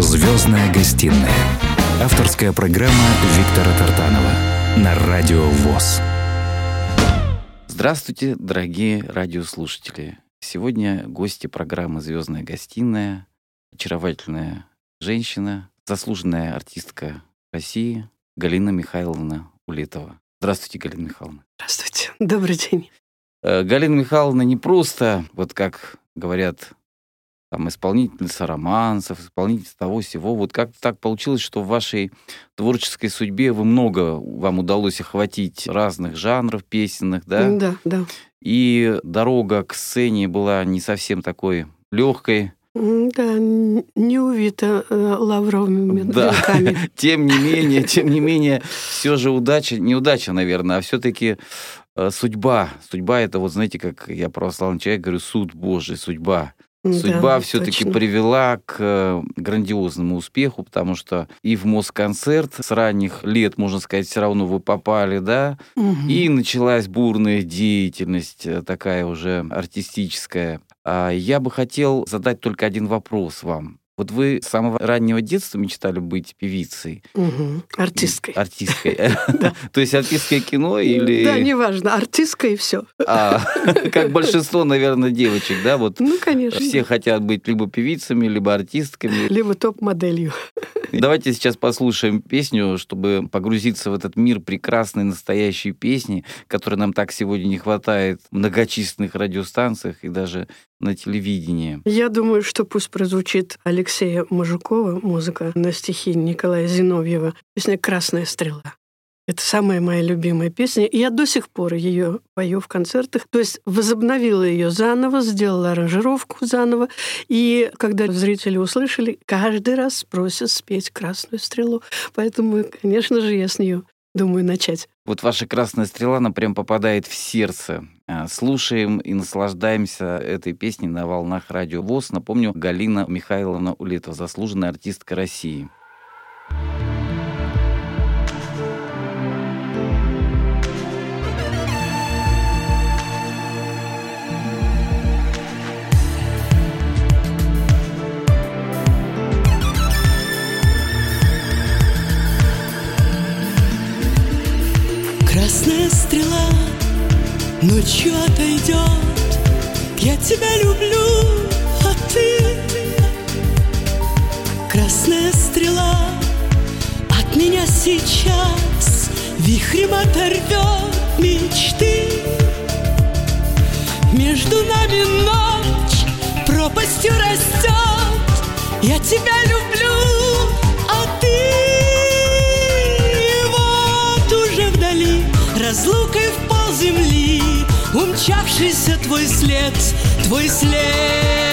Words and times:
Звездная 0.00 0.72
гостиная. 0.72 1.28
Авторская 2.00 2.52
программа 2.52 2.94
Виктора 3.36 3.76
Тартанова 3.76 4.30
на 4.76 4.94
Радио 4.94 5.44
ВОЗ. 5.48 6.00
Здравствуйте, 7.66 8.36
дорогие 8.38 9.02
радиослушатели. 9.02 10.16
Сегодня 10.38 11.02
гости 11.08 11.48
программы 11.48 12.00
«Звездная 12.00 12.44
гостиная», 12.44 13.26
очаровательная 13.72 14.66
женщина, 15.00 15.68
заслуженная 15.84 16.54
артистка 16.54 17.24
России 17.52 18.08
Галина 18.36 18.70
Михайловна 18.70 19.50
Улетова. 19.66 20.20
Здравствуйте, 20.40 20.78
Галина 20.78 21.08
Михайловна. 21.08 21.44
Здравствуйте. 21.58 22.12
Добрый 22.20 22.56
день. 22.56 22.88
Э, 23.42 23.64
Галина 23.64 23.94
Михайловна 23.96 24.42
не 24.42 24.56
просто, 24.56 25.24
вот 25.32 25.54
как 25.54 25.96
говорят 26.14 26.70
там, 27.50 27.68
исполнительница 27.68 28.46
романсов, 28.46 29.20
исполнительница 29.20 29.76
того 29.76 30.00
всего. 30.00 30.34
Вот 30.34 30.52
как 30.52 30.70
так 30.80 30.98
получилось, 30.98 31.40
что 31.40 31.62
в 31.62 31.68
вашей 31.68 32.12
творческой 32.54 33.08
судьбе 33.08 33.52
вы 33.52 33.64
много, 33.64 34.16
вам 34.16 34.58
удалось 34.58 35.00
охватить 35.00 35.66
разных 35.66 36.16
жанров 36.16 36.64
песенных, 36.64 37.24
да? 37.26 37.50
Да, 37.50 37.74
да. 37.84 38.04
И 38.42 38.98
дорога 39.02 39.64
к 39.64 39.74
сцене 39.74 40.28
была 40.28 40.64
не 40.64 40.80
совсем 40.80 41.22
такой 41.22 41.66
легкой. 41.90 42.52
Да, 42.74 43.34
не 43.34 44.20
увита 44.20 44.84
э, 44.88 44.94
лавровыми 44.94 46.02
да. 46.02 46.32
тем 46.96 47.26
не 47.26 47.36
менее, 47.36 47.82
тем 47.82 48.08
не 48.08 48.20
менее, 48.20 48.62
все 48.90 49.16
же 49.16 49.30
удача, 49.30 49.80
неудача, 49.80 50.32
наверное, 50.32 50.76
а 50.76 50.80
все-таки 50.80 51.38
э, 51.96 52.10
судьба. 52.12 52.68
Судьба 52.88 53.20
это 53.20 53.40
вот, 53.40 53.52
знаете, 53.52 53.80
как 53.80 54.08
я 54.08 54.28
православный 54.28 54.78
человек 54.78 55.00
говорю, 55.00 55.18
суд 55.18 55.54
Божий, 55.54 55.96
судьба. 55.96 56.52
Судьба 56.84 57.34
да, 57.34 57.40
все-таки 57.40 57.84
привела 57.84 58.60
к 58.64 58.76
э, 58.78 59.22
грандиозному 59.36 60.16
успеху, 60.16 60.62
потому 60.62 60.94
что 60.94 61.28
и 61.42 61.56
в 61.56 61.64
Москонцерт 61.64 62.54
с 62.60 62.70
ранних 62.70 63.24
лет, 63.24 63.58
можно 63.58 63.80
сказать, 63.80 64.06
все 64.06 64.20
равно 64.20 64.46
вы 64.46 64.60
попали, 64.60 65.18
да, 65.18 65.58
угу. 65.74 66.08
и 66.08 66.28
началась 66.28 66.86
бурная 66.86 67.42
деятельность 67.42 68.46
э, 68.46 68.62
такая 68.62 69.04
уже 69.06 69.44
артистическая. 69.50 70.60
А 70.84 71.10
я 71.10 71.40
бы 71.40 71.50
хотел 71.50 72.06
задать 72.08 72.40
только 72.40 72.66
один 72.66 72.86
вопрос 72.86 73.42
вам. 73.42 73.80
Вот 73.98 74.12
вы 74.12 74.40
с 74.42 74.46
самого 74.48 74.78
раннего 74.78 75.20
детства 75.20 75.58
мечтали 75.58 75.98
быть 75.98 76.36
певицей. 76.38 77.02
Угу. 77.14 77.64
Артисткой. 77.76 78.34
Артисткой. 78.34 78.96
То 79.72 79.80
есть 79.80 79.92
артистское 79.92 80.40
кино 80.40 80.78
или... 80.78 81.24
Да, 81.24 81.38
неважно, 81.38 81.94
артистка 81.96 82.46
и 82.46 82.56
все. 82.56 82.84
А, 83.04 83.42
как 83.92 84.12
большинство, 84.12 84.62
наверное, 84.62 85.10
девочек, 85.10 85.56
да? 85.64 85.76
Вот 85.76 85.98
ну, 85.98 86.16
конечно. 86.20 86.60
Все 86.60 86.84
хотят 86.84 87.22
быть 87.22 87.48
либо 87.48 87.68
певицами, 87.68 88.28
либо 88.28 88.54
артистками. 88.54 89.26
Либо 89.28 89.54
топ-моделью. 89.54 90.32
Давайте 90.92 91.32
сейчас 91.32 91.56
послушаем 91.56 92.22
песню, 92.22 92.78
чтобы 92.78 93.28
погрузиться 93.30 93.90
в 93.90 93.94
этот 93.94 94.16
мир 94.16 94.40
прекрасной 94.40 95.04
настоящей 95.04 95.72
песни, 95.72 96.24
которой 96.46 96.76
нам 96.76 96.92
так 96.92 97.12
сегодня 97.12 97.46
не 97.46 97.58
хватает 97.58 98.20
в 98.30 98.36
многочисленных 98.36 99.14
радиостанциях 99.14 100.02
и 100.02 100.08
даже 100.08 100.48
на 100.80 100.94
телевидении. 100.94 101.80
Я 101.84 102.08
думаю, 102.08 102.42
что 102.42 102.64
пусть 102.64 102.90
прозвучит 102.90 103.58
Алексея 103.64 104.24
Мужикова, 104.30 104.98
музыка 105.02 105.52
на 105.54 105.72
стихи 105.72 106.14
Николая 106.14 106.66
Зиновьева, 106.66 107.34
песня 107.54 107.76
«Красная 107.76 108.24
стрела». 108.24 108.62
Это 109.28 109.42
самая 109.42 109.82
моя 109.82 110.00
любимая 110.00 110.48
песня, 110.48 110.86
и 110.86 110.96
я 110.96 111.10
до 111.10 111.26
сих 111.26 111.50
пор 111.50 111.74
ее 111.74 112.20
пою 112.32 112.60
в 112.60 112.66
концертах. 112.66 113.26
То 113.28 113.38
есть 113.38 113.60
возобновила 113.66 114.42
ее 114.42 114.70
заново, 114.70 115.20
сделала 115.20 115.72
аранжировку 115.72 116.46
заново, 116.46 116.88
и 117.28 117.70
когда 117.76 118.10
зрители 118.10 118.56
услышали, 118.56 119.18
каждый 119.26 119.74
раз 119.74 120.04
просят 120.04 120.50
спеть 120.50 120.88
«Красную 120.88 121.40
стрелу». 121.40 121.82
Поэтому, 122.14 122.64
конечно 122.80 123.20
же, 123.20 123.34
я 123.34 123.48
с 123.48 123.58
нее 123.58 123.82
думаю 124.14 124.46
начать. 124.46 124.88
Вот 125.04 125.22
ваша 125.22 125.46
красная 125.46 125.84
стрела, 125.84 126.16
она 126.16 126.30
прям 126.30 126.54
попадает 126.54 127.06
в 127.06 127.14
сердце. 127.14 127.84
А, 128.06 128.28
слушаем 128.28 128.96
и 128.96 129.12
наслаждаемся 129.12 130.16
этой 130.16 130.54
песней 130.54 130.88
на 130.88 131.06
волнах 131.06 131.50
радио 131.50 131.82
ВОЗ. 131.82 132.12
Напомню, 132.12 132.52
Галина 132.54 133.04
Михайловна 133.06 133.74
Улетова, 133.74 134.16
заслуженная 134.16 134.70
артистка 134.70 135.14
России. 135.14 135.68
Красная 136.48 136.97
ночью 157.62 158.14
отойдет 158.24 158.78
Я 159.98 160.16
тебя 160.16 160.56
люблю, 160.62 161.48
а 161.84 161.94
ты? 162.12 162.38
Красная 164.70 165.32
стрела 165.32 165.98
от 167.10 167.36
меня 167.36 167.66
сейчас 167.66 169.10
Вихрем 169.38 169.94
оторвет 169.94 170.94
мечты. 171.18 172.22
Между 174.12 174.56
нами 174.64 175.04
ночь 175.24 176.06
пропастью 176.46 177.12
растет 177.12 177.72
Я 178.82 178.98
тебя 178.98 179.44
люблю, 179.44 179.57
Умчавшийся 188.58 188.98
твой 189.04 189.24
след, 189.28 189.72
твой 190.24 190.48
след 190.48 191.47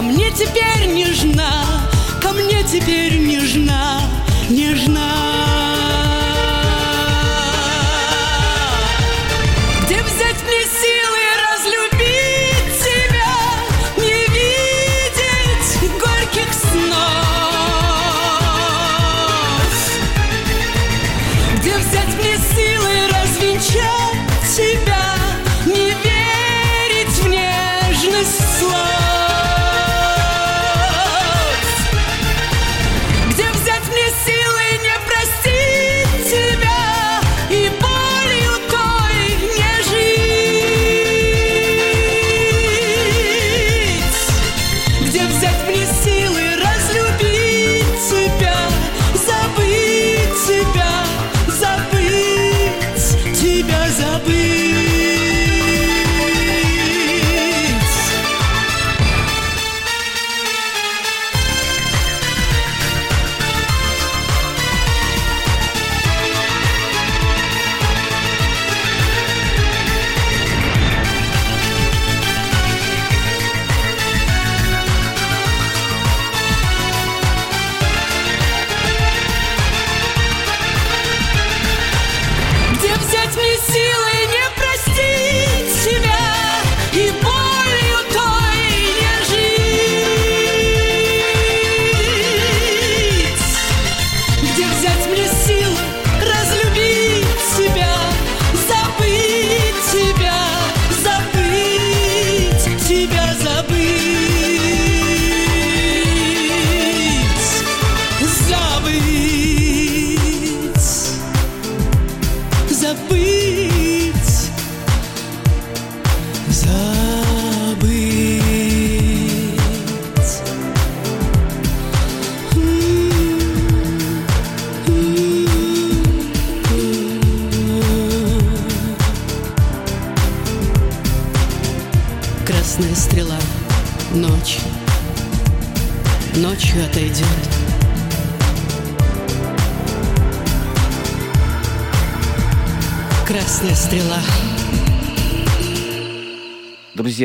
Ко 0.00 0.04
мне 0.06 0.30
теперь 0.30 0.86
нежна, 0.94 1.52
ко 2.22 2.30
мне 2.32 2.62
теперь 2.62 3.18
нежна, 3.18 4.00
нежна. 4.48 5.69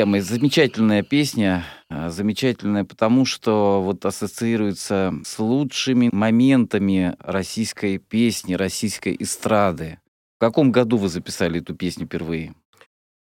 Мои, 0.06 0.22
замечательная 0.22 1.02
песня, 1.02 1.66
а, 1.90 2.12
замечательная 2.12 2.84
потому, 2.84 3.26
что 3.26 3.82
вот 3.82 4.06
ассоциируется 4.06 5.12
с 5.26 5.40
лучшими 5.40 6.10
моментами 6.14 7.16
российской 7.20 7.98
песни, 7.98 8.54
российской 8.54 9.16
эстрады. 9.18 10.00
В 10.38 10.42
каком 10.42 10.72
году 10.72 10.98
вы 10.98 11.10
записали 11.10 11.60
эту 11.60 11.74
песню 11.74 12.06
впервые? 12.06 12.54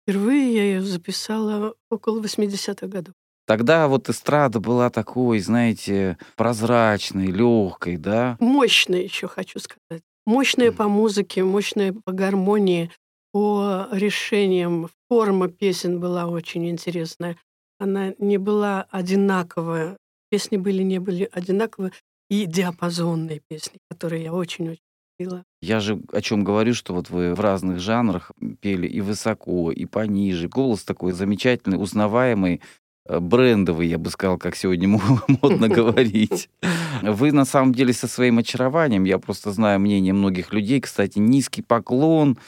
Впервые 0.04 0.54
я 0.54 0.64
ее 0.64 0.82
записала 0.82 1.74
около 1.90 2.22
80-х 2.22 2.86
годов. 2.88 3.14
Тогда 3.46 3.88
вот 3.88 4.10
эстрада 4.10 4.60
была 4.60 4.90
такой, 4.90 5.40
знаете, 5.40 6.18
прозрачной, 6.36 7.28
легкой, 7.28 7.96
да? 7.96 8.36
Мощная 8.42 9.04
еще, 9.04 9.30
хочу 9.30 9.60
сказать. 9.60 10.04
Мощная 10.26 10.74
по 10.74 10.90
музыке, 10.90 11.46
мощная 11.46 11.94
по 11.94 12.12
гармонии, 12.12 12.92
по 13.38 13.88
решениям. 13.92 14.90
Форма 15.10 15.48
песен 15.48 16.00
была 16.00 16.26
очень 16.26 16.68
интересная. 16.68 17.36
Она 17.78 18.16
не 18.18 18.40
была 18.40 18.88
одинаковая. 18.90 19.96
Песни 20.32 20.58
были, 20.58 20.82
не 20.82 20.98
были 20.98 21.30
одинаковые. 21.32 21.92
И 22.32 22.48
диапазонные 22.48 23.42
песни, 23.48 23.78
которые 23.92 24.24
я 24.24 24.34
очень-очень 24.34 24.82
любила. 25.20 25.44
Я 25.62 25.80
же 25.82 26.02
о 26.12 26.22
чем 26.22 26.44
говорю, 26.44 26.74
что 26.74 26.96
вот 26.96 27.12
вы 27.12 27.36
в 27.36 27.40
разных 27.40 27.80
жанрах 27.80 28.32
пели 28.60 28.88
и 28.88 29.02
высоко, 29.02 29.72
и 29.72 29.86
пониже. 29.86 30.50
Голос 30.50 30.84
такой 30.84 31.12
замечательный, 31.12 31.80
узнаваемый, 31.80 32.62
э, 33.06 33.20
брендовый, 33.20 33.88
я 33.88 34.00
бы 34.00 34.10
сказал, 34.10 34.40
как 34.40 34.56
сегодня 34.56 34.88
модно 35.42 35.70
говорить. 35.80 36.50
Вы 37.04 37.32
на 37.32 37.46
самом 37.46 37.76
деле 37.76 37.94
со 37.94 38.08
своим 38.08 38.40
очарованием, 38.40 39.04
я 39.04 39.20
просто 39.20 39.52
знаю 39.52 39.80
мнение 39.80 40.14
многих 40.14 40.54
людей, 40.54 40.82
кстати, 40.82 41.20
низкий 41.20 41.62
поклон 41.62 42.40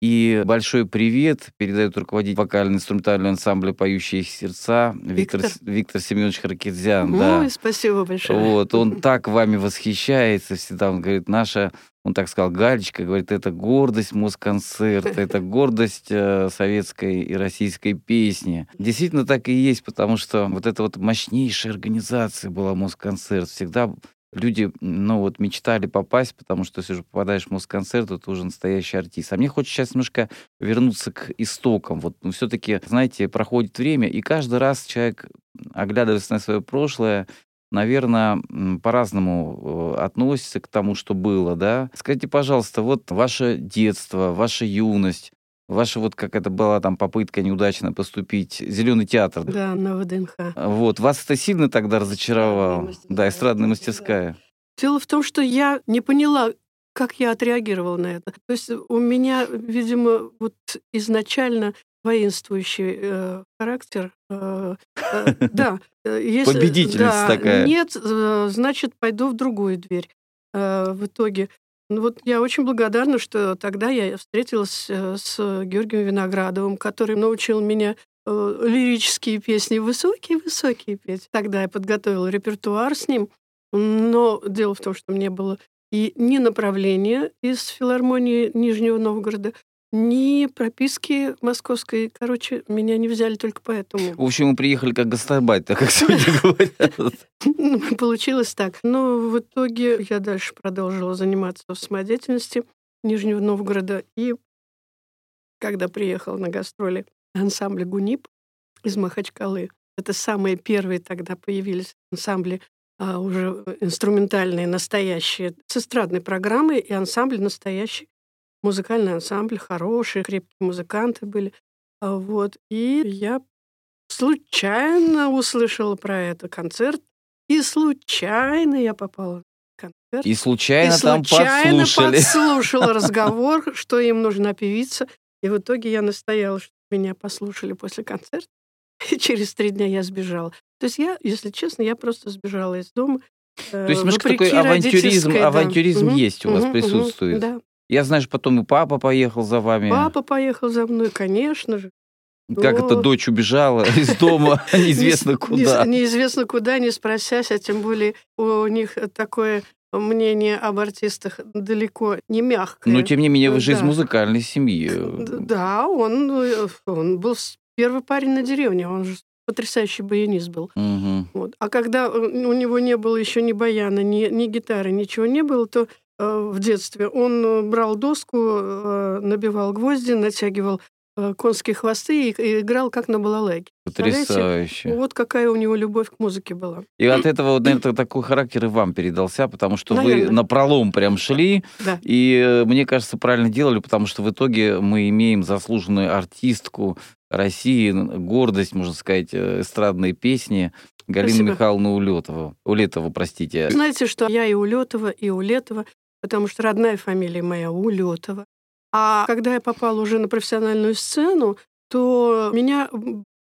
и 0.00 0.42
большой 0.44 0.86
привет 0.86 1.48
передает 1.56 1.96
руководитель 1.98 2.36
вокально-инструментального 2.36 3.30
ансамбля 3.30 3.72
«Поющие 3.72 4.22
сердца» 4.22 4.94
Виктор, 5.02 5.42
Виктор? 5.60 6.00
Семенович 6.00 6.38
Харкидзян. 6.38 7.12
Ой, 7.12 7.18
да. 7.18 7.50
спасибо 7.50 8.04
большое. 8.04 8.38
Вот, 8.38 8.74
он 8.74 8.96
так 9.00 9.26
вами 9.26 9.56
восхищается 9.56 10.54
всегда. 10.54 10.90
Он 10.90 11.00
говорит, 11.00 11.28
наша, 11.28 11.72
он 12.04 12.14
так 12.14 12.28
сказал, 12.28 12.50
Галечка, 12.50 13.04
говорит, 13.04 13.32
это 13.32 13.50
гордость 13.50 14.12
Москонцерта, 14.12 15.08
это 15.20 15.40
гордость 15.40 16.06
э, 16.10 16.48
советской 16.54 17.22
и 17.22 17.34
российской 17.34 17.94
песни. 17.94 18.68
Действительно 18.78 19.26
так 19.26 19.48
и 19.48 19.52
есть, 19.52 19.82
потому 19.82 20.16
что 20.16 20.46
вот 20.46 20.66
эта 20.66 20.84
вот 20.84 20.96
мощнейшая 20.96 21.72
организация 21.72 22.50
была 22.50 22.76
Москонцерт. 22.76 23.48
Всегда 23.48 23.92
люди, 24.32 24.70
ну 24.80 25.18
вот, 25.18 25.38
мечтали 25.38 25.86
попасть, 25.86 26.34
потому 26.34 26.64
что 26.64 26.80
если 26.80 26.94
же 26.94 27.02
попадаешь 27.02 27.46
в 27.46 27.50
Москонцерт, 27.50 28.08
то 28.08 28.18
ты 28.18 28.30
уже 28.30 28.44
настоящий 28.44 28.96
артист. 28.96 29.32
А 29.32 29.36
мне 29.36 29.48
хочется 29.48 29.76
сейчас 29.76 29.94
немножко 29.94 30.28
вернуться 30.60 31.12
к 31.12 31.30
истокам. 31.38 32.00
Вот, 32.00 32.16
ну, 32.22 32.30
все-таки, 32.30 32.80
знаете, 32.86 33.28
проходит 33.28 33.78
время, 33.78 34.08
и 34.08 34.20
каждый 34.20 34.58
раз 34.58 34.84
человек, 34.86 35.26
оглядываясь 35.72 36.30
на 36.30 36.38
свое 36.38 36.60
прошлое, 36.60 37.26
наверное, 37.70 38.40
по-разному 38.82 39.94
э, 39.96 40.00
относится 40.00 40.60
к 40.60 40.68
тому, 40.68 40.94
что 40.94 41.14
было, 41.14 41.56
да. 41.56 41.90
Скажите, 41.94 42.28
пожалуйста, 42.28 42.82
вот 42.82 43.10
ваше 43.10 43.56
детство, 43.58 44.32
ваша 44.32 44.64
юность, 44.64 45.32
ваша 45.68 46.00
вот 46.00 46.14
как 46.14 46.34
это 46.34 46.50
была 46.50 46.80
там 46.80 46.96
попытка 46.96 47.42
неудачно 47.42 47.92
поступить, 47.92 48.54
Зеленый 48.66 49.06
театр, 49.06 49.44
Да, 49.44 49.74
на 49.74 49.96
ВДНХ. 49.96 50.34
вот, 50.56 50.98
вас 51.00 51.22
это 51.24 51.36
сильно 51.36 51.68
тогда 51.68 51.98
разочаровало? 51.98 52.92
Да, 53.08 53.28
эстрадная 53.28 53.68
мастерская. 53.68 54.36
Дело 54.80 54.98
в 54.98 55.06
том, 55.06 55.22
что 55.22 55.42
я 55.42 55.80
не 55.86 56.00
поняла, 56.00 56.50
как 56.94 57.14
я 57.20 57.32
отреагировала 57.32 57.96
на 57.96 58.06
это. 58.16 58.32
То 58.32 58.52
есть 58.52 58.70
у 58.70 58.98
меня, 58.98 59.44
видимо, 59.44 60.30
вот 60.40 60.54
изначально 60.92 61.74
воинствующий 62.04 62.98
э, 63.00 63.44
характер. 63.58 64.12
э, 64.30 64.76
э, 65.12 65.34
да. 65.52 65.80
э, 66.04 66.20
если- 66.24 66.52
Победительница 66.54 66.98
да, 66.98 67.26
такая. 67.26 67.66
Нет, 67.66 67.96
э, 67.96 68.48
значит, 68.50 68.92
пойду 68.98 69.28
в 69.28 69.34
другую 69.34 69.78
дверь. 69.78 70.08
Э, 70.54 70.92
в 70.92 71.06
итоге. 71.06 71.48
Ну 71.90 72.02
вот 72.02 72.20
я 72.24 72.40
очень 72.42 72.64
благодарна, 72.64 73.18
что 73.18 73.54
тогда 73.56 73.88
я 73.88 74.16
встретилась 74.18 74.86
э, 74.90 75.16
с 75.16 75.38
Георгием 75.64 76.06
Виноградовым, 76.06 76.76
который 76.76 77.16
научил 77.16 77.60
меня 77.60 77.96
э, 78.26 78.58
лирические 78.62 79.40
песни 79.40 79.78
высокие-высокие 79.78 80.96
петь. 80.96 81.28
Тогда 81.30 81.62
я 81.62 81.68
подготовила 81.68 82.28
репертуар 82.28 82.94
с 82.94 83.08
ним. 83.08 83.30
Но 83.72 84.42
дело 84.46 84.74
в 84.74 84.80
том, 84.80 84.94
что 84.94 85.12
мне 85.12 85.30
было 85.30 85.58
и 85.90 86.12
ни 86.16 86.38
направления 86.38 87.32
из 87.42 87.66
филармонии 87.68 88.50
Нижнего 88.54 88.98
Новгорода, 88.98 89.52
ни 89.92 90.46
прописки 90.46 91.34
московской. 91.40 92.10
Короче, 92.10 92.62
меня 92.68 92.98
не 92.98 93.08
взяли 93.08 93.36
только 93.36 93.60
поэтому. 93.62 94.14
В 94.14 94.22
общем, 94.22 94.48
мы 94.48 94.56
приехали 94.56 94.92
как 94.92 95.08
гастарбайт, 95.08 95.66
так 95.66 95.78
как 95.78 95.90
сегодня 95.90 96.26
говорят. 96.42 96.94
Ну, 97.44 97.96
Получилось 97.96 98.54
так. 98.54 98.78
Но 98.82 99.18
в 99.18 99.38
итоге 99.38 100.04
я 100.08 100.18
дальше 100.18 100.54
продолжила 100.54 101.14
заниматься 101.14 101.64
в 101.68 101.74
самодеятельности 101.74 102.64
Нижнего 103.02 103.40
Новгорода. 103.40 104.04
И 104.16 104.34
когда 105.58 105.88
приехала 105.88 106.36
на 106.36 106.48
гастроли 106.48 107.06
ансамбля 107.34 107.84
«Гунип» 107.84 108.28
из 108.84 108.96
Махачкалы, 108.96 109.70
это 109.96 110.12
самые 110.12 110.56
первые 110.56 111.00
тогда 111.00 111.34
появились 111.34 111.96
ансамбли 112.12 112.60
а, 112.98 113.18
уже 113.18 113.64
инструментальные, 113.80 114.66
настоящие, 114.66 115.54
с 115.66 115.76
эстрадной 115.76 116.20
программой, 116.20 116.78
и 116.78 116.92
ансамбль 116.92 117.40
настоящий, 117.40 118.08
музыкальный 118.62 119.14
ансамбль, 119.14 119.58
хорошие, 119.58 120.22
крепкие 120.24 120.56
музыканты 120.60 121.26
были. 121.26 121.52
А, 122.00 122.16
Вот. 122.16 122.56
И 122.70 123.02
я 123.04 123.40
случайно 124.08 125.30
услышала 125.30 125.94
про 125.96 126.20
это 126.20 126.48
концерт, 126.48 127.00
и 127.48 127.62
случайно 127.62 128.76
я 128.76 128.94
попала 128.94 129.42
в 129.76 129.80
концерт. 129.80 130.26
И 130.26 130.34
случайно 130.34 130.94
и 130.94 131.00
там 131.00 131.24
случайно 131.24 131.78
подслушали. 131.82 132.16
подслушала 132.16 132.92
разговор, 132.94 133.74
что 133.74 133.98
им 134.00 134.22
нужна 134.22 134.54
певица. 134.54 135.06
И 135.42 135.48
в 135.48 135.58
итоге 135.58 135.90
я 135.92 136.02
настояла, 136.02 136.58
что 136.58 136.72
меня 136.90 137.14
послушали 137.14 137.72
после 137.74 138.02
концерта. 138.04 138.48
И 139.10 139.18
через 139.18 139.54
три 139.54 139.70
дня 139.70 139.86
я 139.86 140.02
сбежала. 140.02 140.50
То 140.80 140.86
есть 140.86 140.98
я, 140.98 141.16
если 141.22 141.50
честно, 141.50 141.82
я 141.82 141.94
просто 141.94 142.30
сбежала 142.30 142.78
из 142.80 142.90
дома. 142.92 143.20
э, 143.56 143.70
То 143.70 143.88
есть 143.90 144.00
немножко 144.02 144.28
вопреки 144.30 144.50
такой 144.50 144.60
авантюризм, 144.60 145.32
да. 145.32 145.46
авантюризм 145.46 146.06
Мгм, 146.06 146.16
есть 146.16 146.46
у 146.46 146.50
вас, 146.50 146.64
мгм, 146.64 146.72
присутствует. 146.72 147.40
Да. 147.40 147.60
Я 147.88 148.04
что 148.20 148.30
потом 148.30 148.60
и 148.60 148.64
папа 148.64 148.98
поехал 148.98 149.42
за 149.42 149.60
вами. 149.60 149.90
Папа 149.90 150.22
поехал 150.22 150.68
за 150.68 150.86
мной, 150.86 151.10
конечно 151.10 151.78
же. 151.78 151.90
Как 152.54 152.78
это 152.78 152.98
О. 152.98 153.02
дочь 153.02 153.28
убежала 153.28 153.84
из 153.96 154.16
дома 154.16 154.62
неизвестно 154.72 155.30
Не- 155.32 155.36
куда. 155.36 155.84
не- 155.86 155.98
неизвестно 155.98 156.46
куда, 156.46 156.78
не 156.78 156.90
спросясь, 156.90 157.50
а 157.50 157.58
тем 157.58 157.82
более 157.82 158.14
у 158.36 158.66
них 158.66 158.96
такое 159.14 159.62
мнение 159.92 160.56
об 160.56 160.78
артистах 160.78 161.40
далеко 161.54 162.16
не 162.28 162.42
мягкое. 162.42 162.90
Но 162.92 163.02
тем 163.02 163.20
не 163.20 163.28
менее, 163.28 163.50
вы 163.50 163.60
же 163.60 163.72
из 163.72 163.80
музыкальной 163.82 164.40
семьи. 164.42 164.90
Да, 165.40 165.88
он, 165.88 166.30
э, 166.30 166.68
он 166.86 167.18
был 167.18 167.36
первый 167.74 168.02
парень 168.02 168.30
на 168.30 168.42
деревне, 168.42 168.88
он 168.88 169.04
же 169.04 169.16
потрясающий 169.46 170.02
баянист 170.02 170.50
был. 170.50 170.70
Вот. 171.32 171.54
А 171.58 171.68
когда 171.70 172.06
э, 172.06 172.10
у 172.18 172.52
него 172.52 172.78
не 172.80 172.98
было 172.98 173.16
еще 173.16 173.40
ни 173.40 173.52
баяна, 173.52 174.00
ни, 174.00 174.26
ни 174.28 174.46
гитары, 174.46 174.90
ничего 174.90 175.24
не 175.24 175.42
было, 175.42 175.66
то 175.66 175.82
э, 175.84 175.86
в 176.18 176.58
детстве 176.58 177.06
он 177.08 177.44
э, 177.44 177.62
брал 177.62 177.96
доску, 177.96 178.36
э, 178.38 179.20
набивал 179.22 179.72
гвозди, 179.72 180.12
натягивал 180.12 180.80
э, 181.16 181.34
конские 181.36 181.74
хвосты 181.74 182.30
и, 182.30 182.60
играл 182.60 182.90
как 182.90 183.08
на 183.08 183.18
балалайке. 183.18 183.70
Потрясающе. 183.84 184.94
Вот 184.94 185.14
какая 185.14 185.48
у 185.50 185.56
него 185.56 185.74
любовь 185.74 186.10
к 186.10 186.18
музыке 186.18 186.54
была. 186.54 186.82
И 186.98 187.06
от 187.06 187.26
этого, 187.26 187.52
вот, 187.52 187.64
наверное, 187.64 187.92
такой 187.94 188.22
характер 188.22 188.64
и 188.64 188.68
вам 188.68 188.94
передался, 188.94 189.48
потому 189.48 189.76
что 189.76 189.94
вы 189.94 190.02
Наверно. 190.02 190.32
на 190.32 190.44
пролом 190.44 190.92
прям 190.92 191.16
шли, 191.16 191.64
Да. 191.84 191.98
и, 192.02 192.42
э, 192.44 192.64
мне 192.64 192.84
кажется, 192.86 193.16
правильно 193.18 193.48
делали, 193.48 193.78
потому 193.78 194.06
что 194.06 194.22
в 194.22 194.30
итоге 194.30 194.80
мы 194.80 195.08
имеем 195.08 195.42
заслуженную 195.42 196.14
артистку 196.16 196.98
России, 197.30 197.90
гордость, 197.92 198.74
можно 198.74 198.94
сказать, 198.94 199.28
э, 199.32 199.60
эстрадной 199.60 200.12
песни 200.12 200.72
Галину 201.06 201.30
Спасибо. 201.34 201.50
Михайловну 201.52 201.94
Улетову. 201.94 202.54
Улетову, 202.64 203.10
простите. 203.10 203.70
Знаете, 203.70 204.06
что 204.06 204.26
я 204.28 204.44
и 204.44 204.52
Улетова, 204.54 205.08
и 205.08 205.30
Улетова, 205.30 205.84
потому 206.20 206.48
что 206.48 206.62
родная 206.62 206.96
фамилия 206.96 207.42
моя 207.42 207.70
Улетова. 207.70 208.44
А 208.92 209.26
когда 209.26 209.54
я 209.54 209.60
попала 209.60 210.00
уже 210.00 210.18
на 210.18 210.28
профессиональную 210.28 210.94
сцену, 210.94 211.58
то 211.90 212.50
меня 212.52 212.88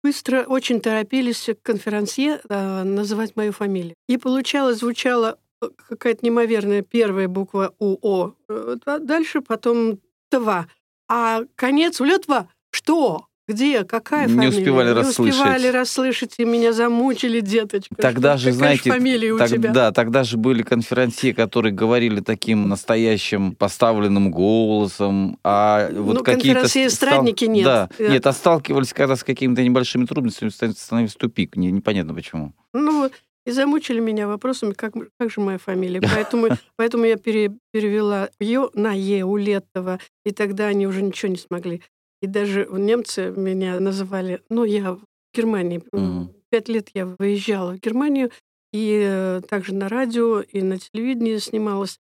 быстро 0.03 0.45
очень 0.45 0.81
торопились 0.81 1.51
к 1.51 1.67
конферансье 1.67 2.41
э, 2.49 2.83
называть 2.83 3.37
мою 3.37 3.53
фамилию. 3.53 3.95
И 4.09 4.19
получалось, 4.19 4.79
звучала 4.79 5.39
э, 5.61 5.69
какая-то 5.89 6.25
неимоверная 6.25 6.83
первая 6.83 7.29
буква 7.29 7.75
УО. 7.79 8.37
Э, 8.49 8.77
Дальше 9.01 9.41
потом 9.41 9.99
ТВА. 10.31 10.67
А 11.09 11.43
конец 11.57 12.01
Улетова 12.01 12.49
что? 12.71 13.27
Где? 13.49 13.85
Какая 13.85 14.27
Не 14.27 14.35
фамилия? 14.35 14.59
успевали 14.59 14.91
расслышать. 14.91 15.19
Не 15.21 15.31
успевали 15.31 15.67
расслышать, 15.69 16.35
и 16.39 16.45
меня 16.45 16.73
замучили, 16.73 17.41
деточка. 17.41 17.95
Тогда 17.95 18.37
Что- 18.37 18.51
же, 18.51 18.57
знаете, 18.57 18.91
фамилия 18.91 19.33
у 19.33 19.39
так- 19.39 19.51
тебя? 19.51 19.73
да, 19.73 19.93
тогда 19.93 20.25
же 20.25 20.37
были 20.37 20.63
конференции, 20.63 21.31
которые 21.33 21.73
говорили 21.73 22.21
таким 22.21 22.69
настоящим 22.69 23.55
поставленным 23.55 24.33
голосом, 24.33 25.39
а 25.45 25.89
вот 25.93 26.15
Ну, 26.19 26.23
какие-то... 26.25 26.65
ст- 26.65 26.71
стал- 26.73 26.87
эстрадники 26.87 27.45
нет. 27.45 27.65
Да, 27.65 27.89
Э. 27.99 28.11
нет, 28.11 28.27
а 28.27 28.33
сталкивались 28.33 28.93
когда 28.93 29.15
с 29.15 29.23
какими-то 29.23 29.63
небольшими 29.63 30.07
трудностями, 30.07 30.49
ста- 30.49 30.73
становился 30.73 31.17
тупик, 31.19 31.57
не- 31.57 31.71
непонятно 31.71 32.15
почему. 32.15 32.53
Ну, 32.73 33.11
и 33.47 33.51
замучили 33.53 34.01
меня 34.01 34.27
вопросами, 34.27 34.73
как, 34.73 34.93
как 35.21 35.31
же 35.31 35.41
моя 35.41 35.59
фамилия. 35.59 36.01
Поэтому, 36.01 36.49
поэтому 36.77 37.05
я 37.05 37.15
пере- 37.17 37.53
перевела 37.73 38.29
ее 38.41 38.71
на 38.75 38.93
Е 38.93 39.25
у 39.25 39.37
Летова, 39.37 40.01
и 40.25 40.33
тогда 40.33 40.67
они 40.67 40.89
уже 40.89 41.01
ничего 41.01 41.31
не 41.31 41.39
смогли. 41.39 41.81
И 42.23 42.27
даже 42.27 42.67
немцы 42.71 43.33
меня 43.37 43.79
называли, 43.81 44.43
ну, 44.49 44.65
я 44.65 44.93
в 44.93 45.01
Германии, 45.35 45.83
Мгм. 45.93 46.33
пять 46.51 46.69
лет 46.69 46.89
я 46.95 47.07
выезжала 47.19 47.73
в 47.73 47.81
Германию, 47.81 48.31
и 48.73 49.03
э, 49.07 49.41
также 49.49 49.75
на 49.75 49.89
радио, 49.89 50.41
и 50.41 50.63
на 50.63 50.79
телевидении 50.79 51.37
снималась. 51.39 51.99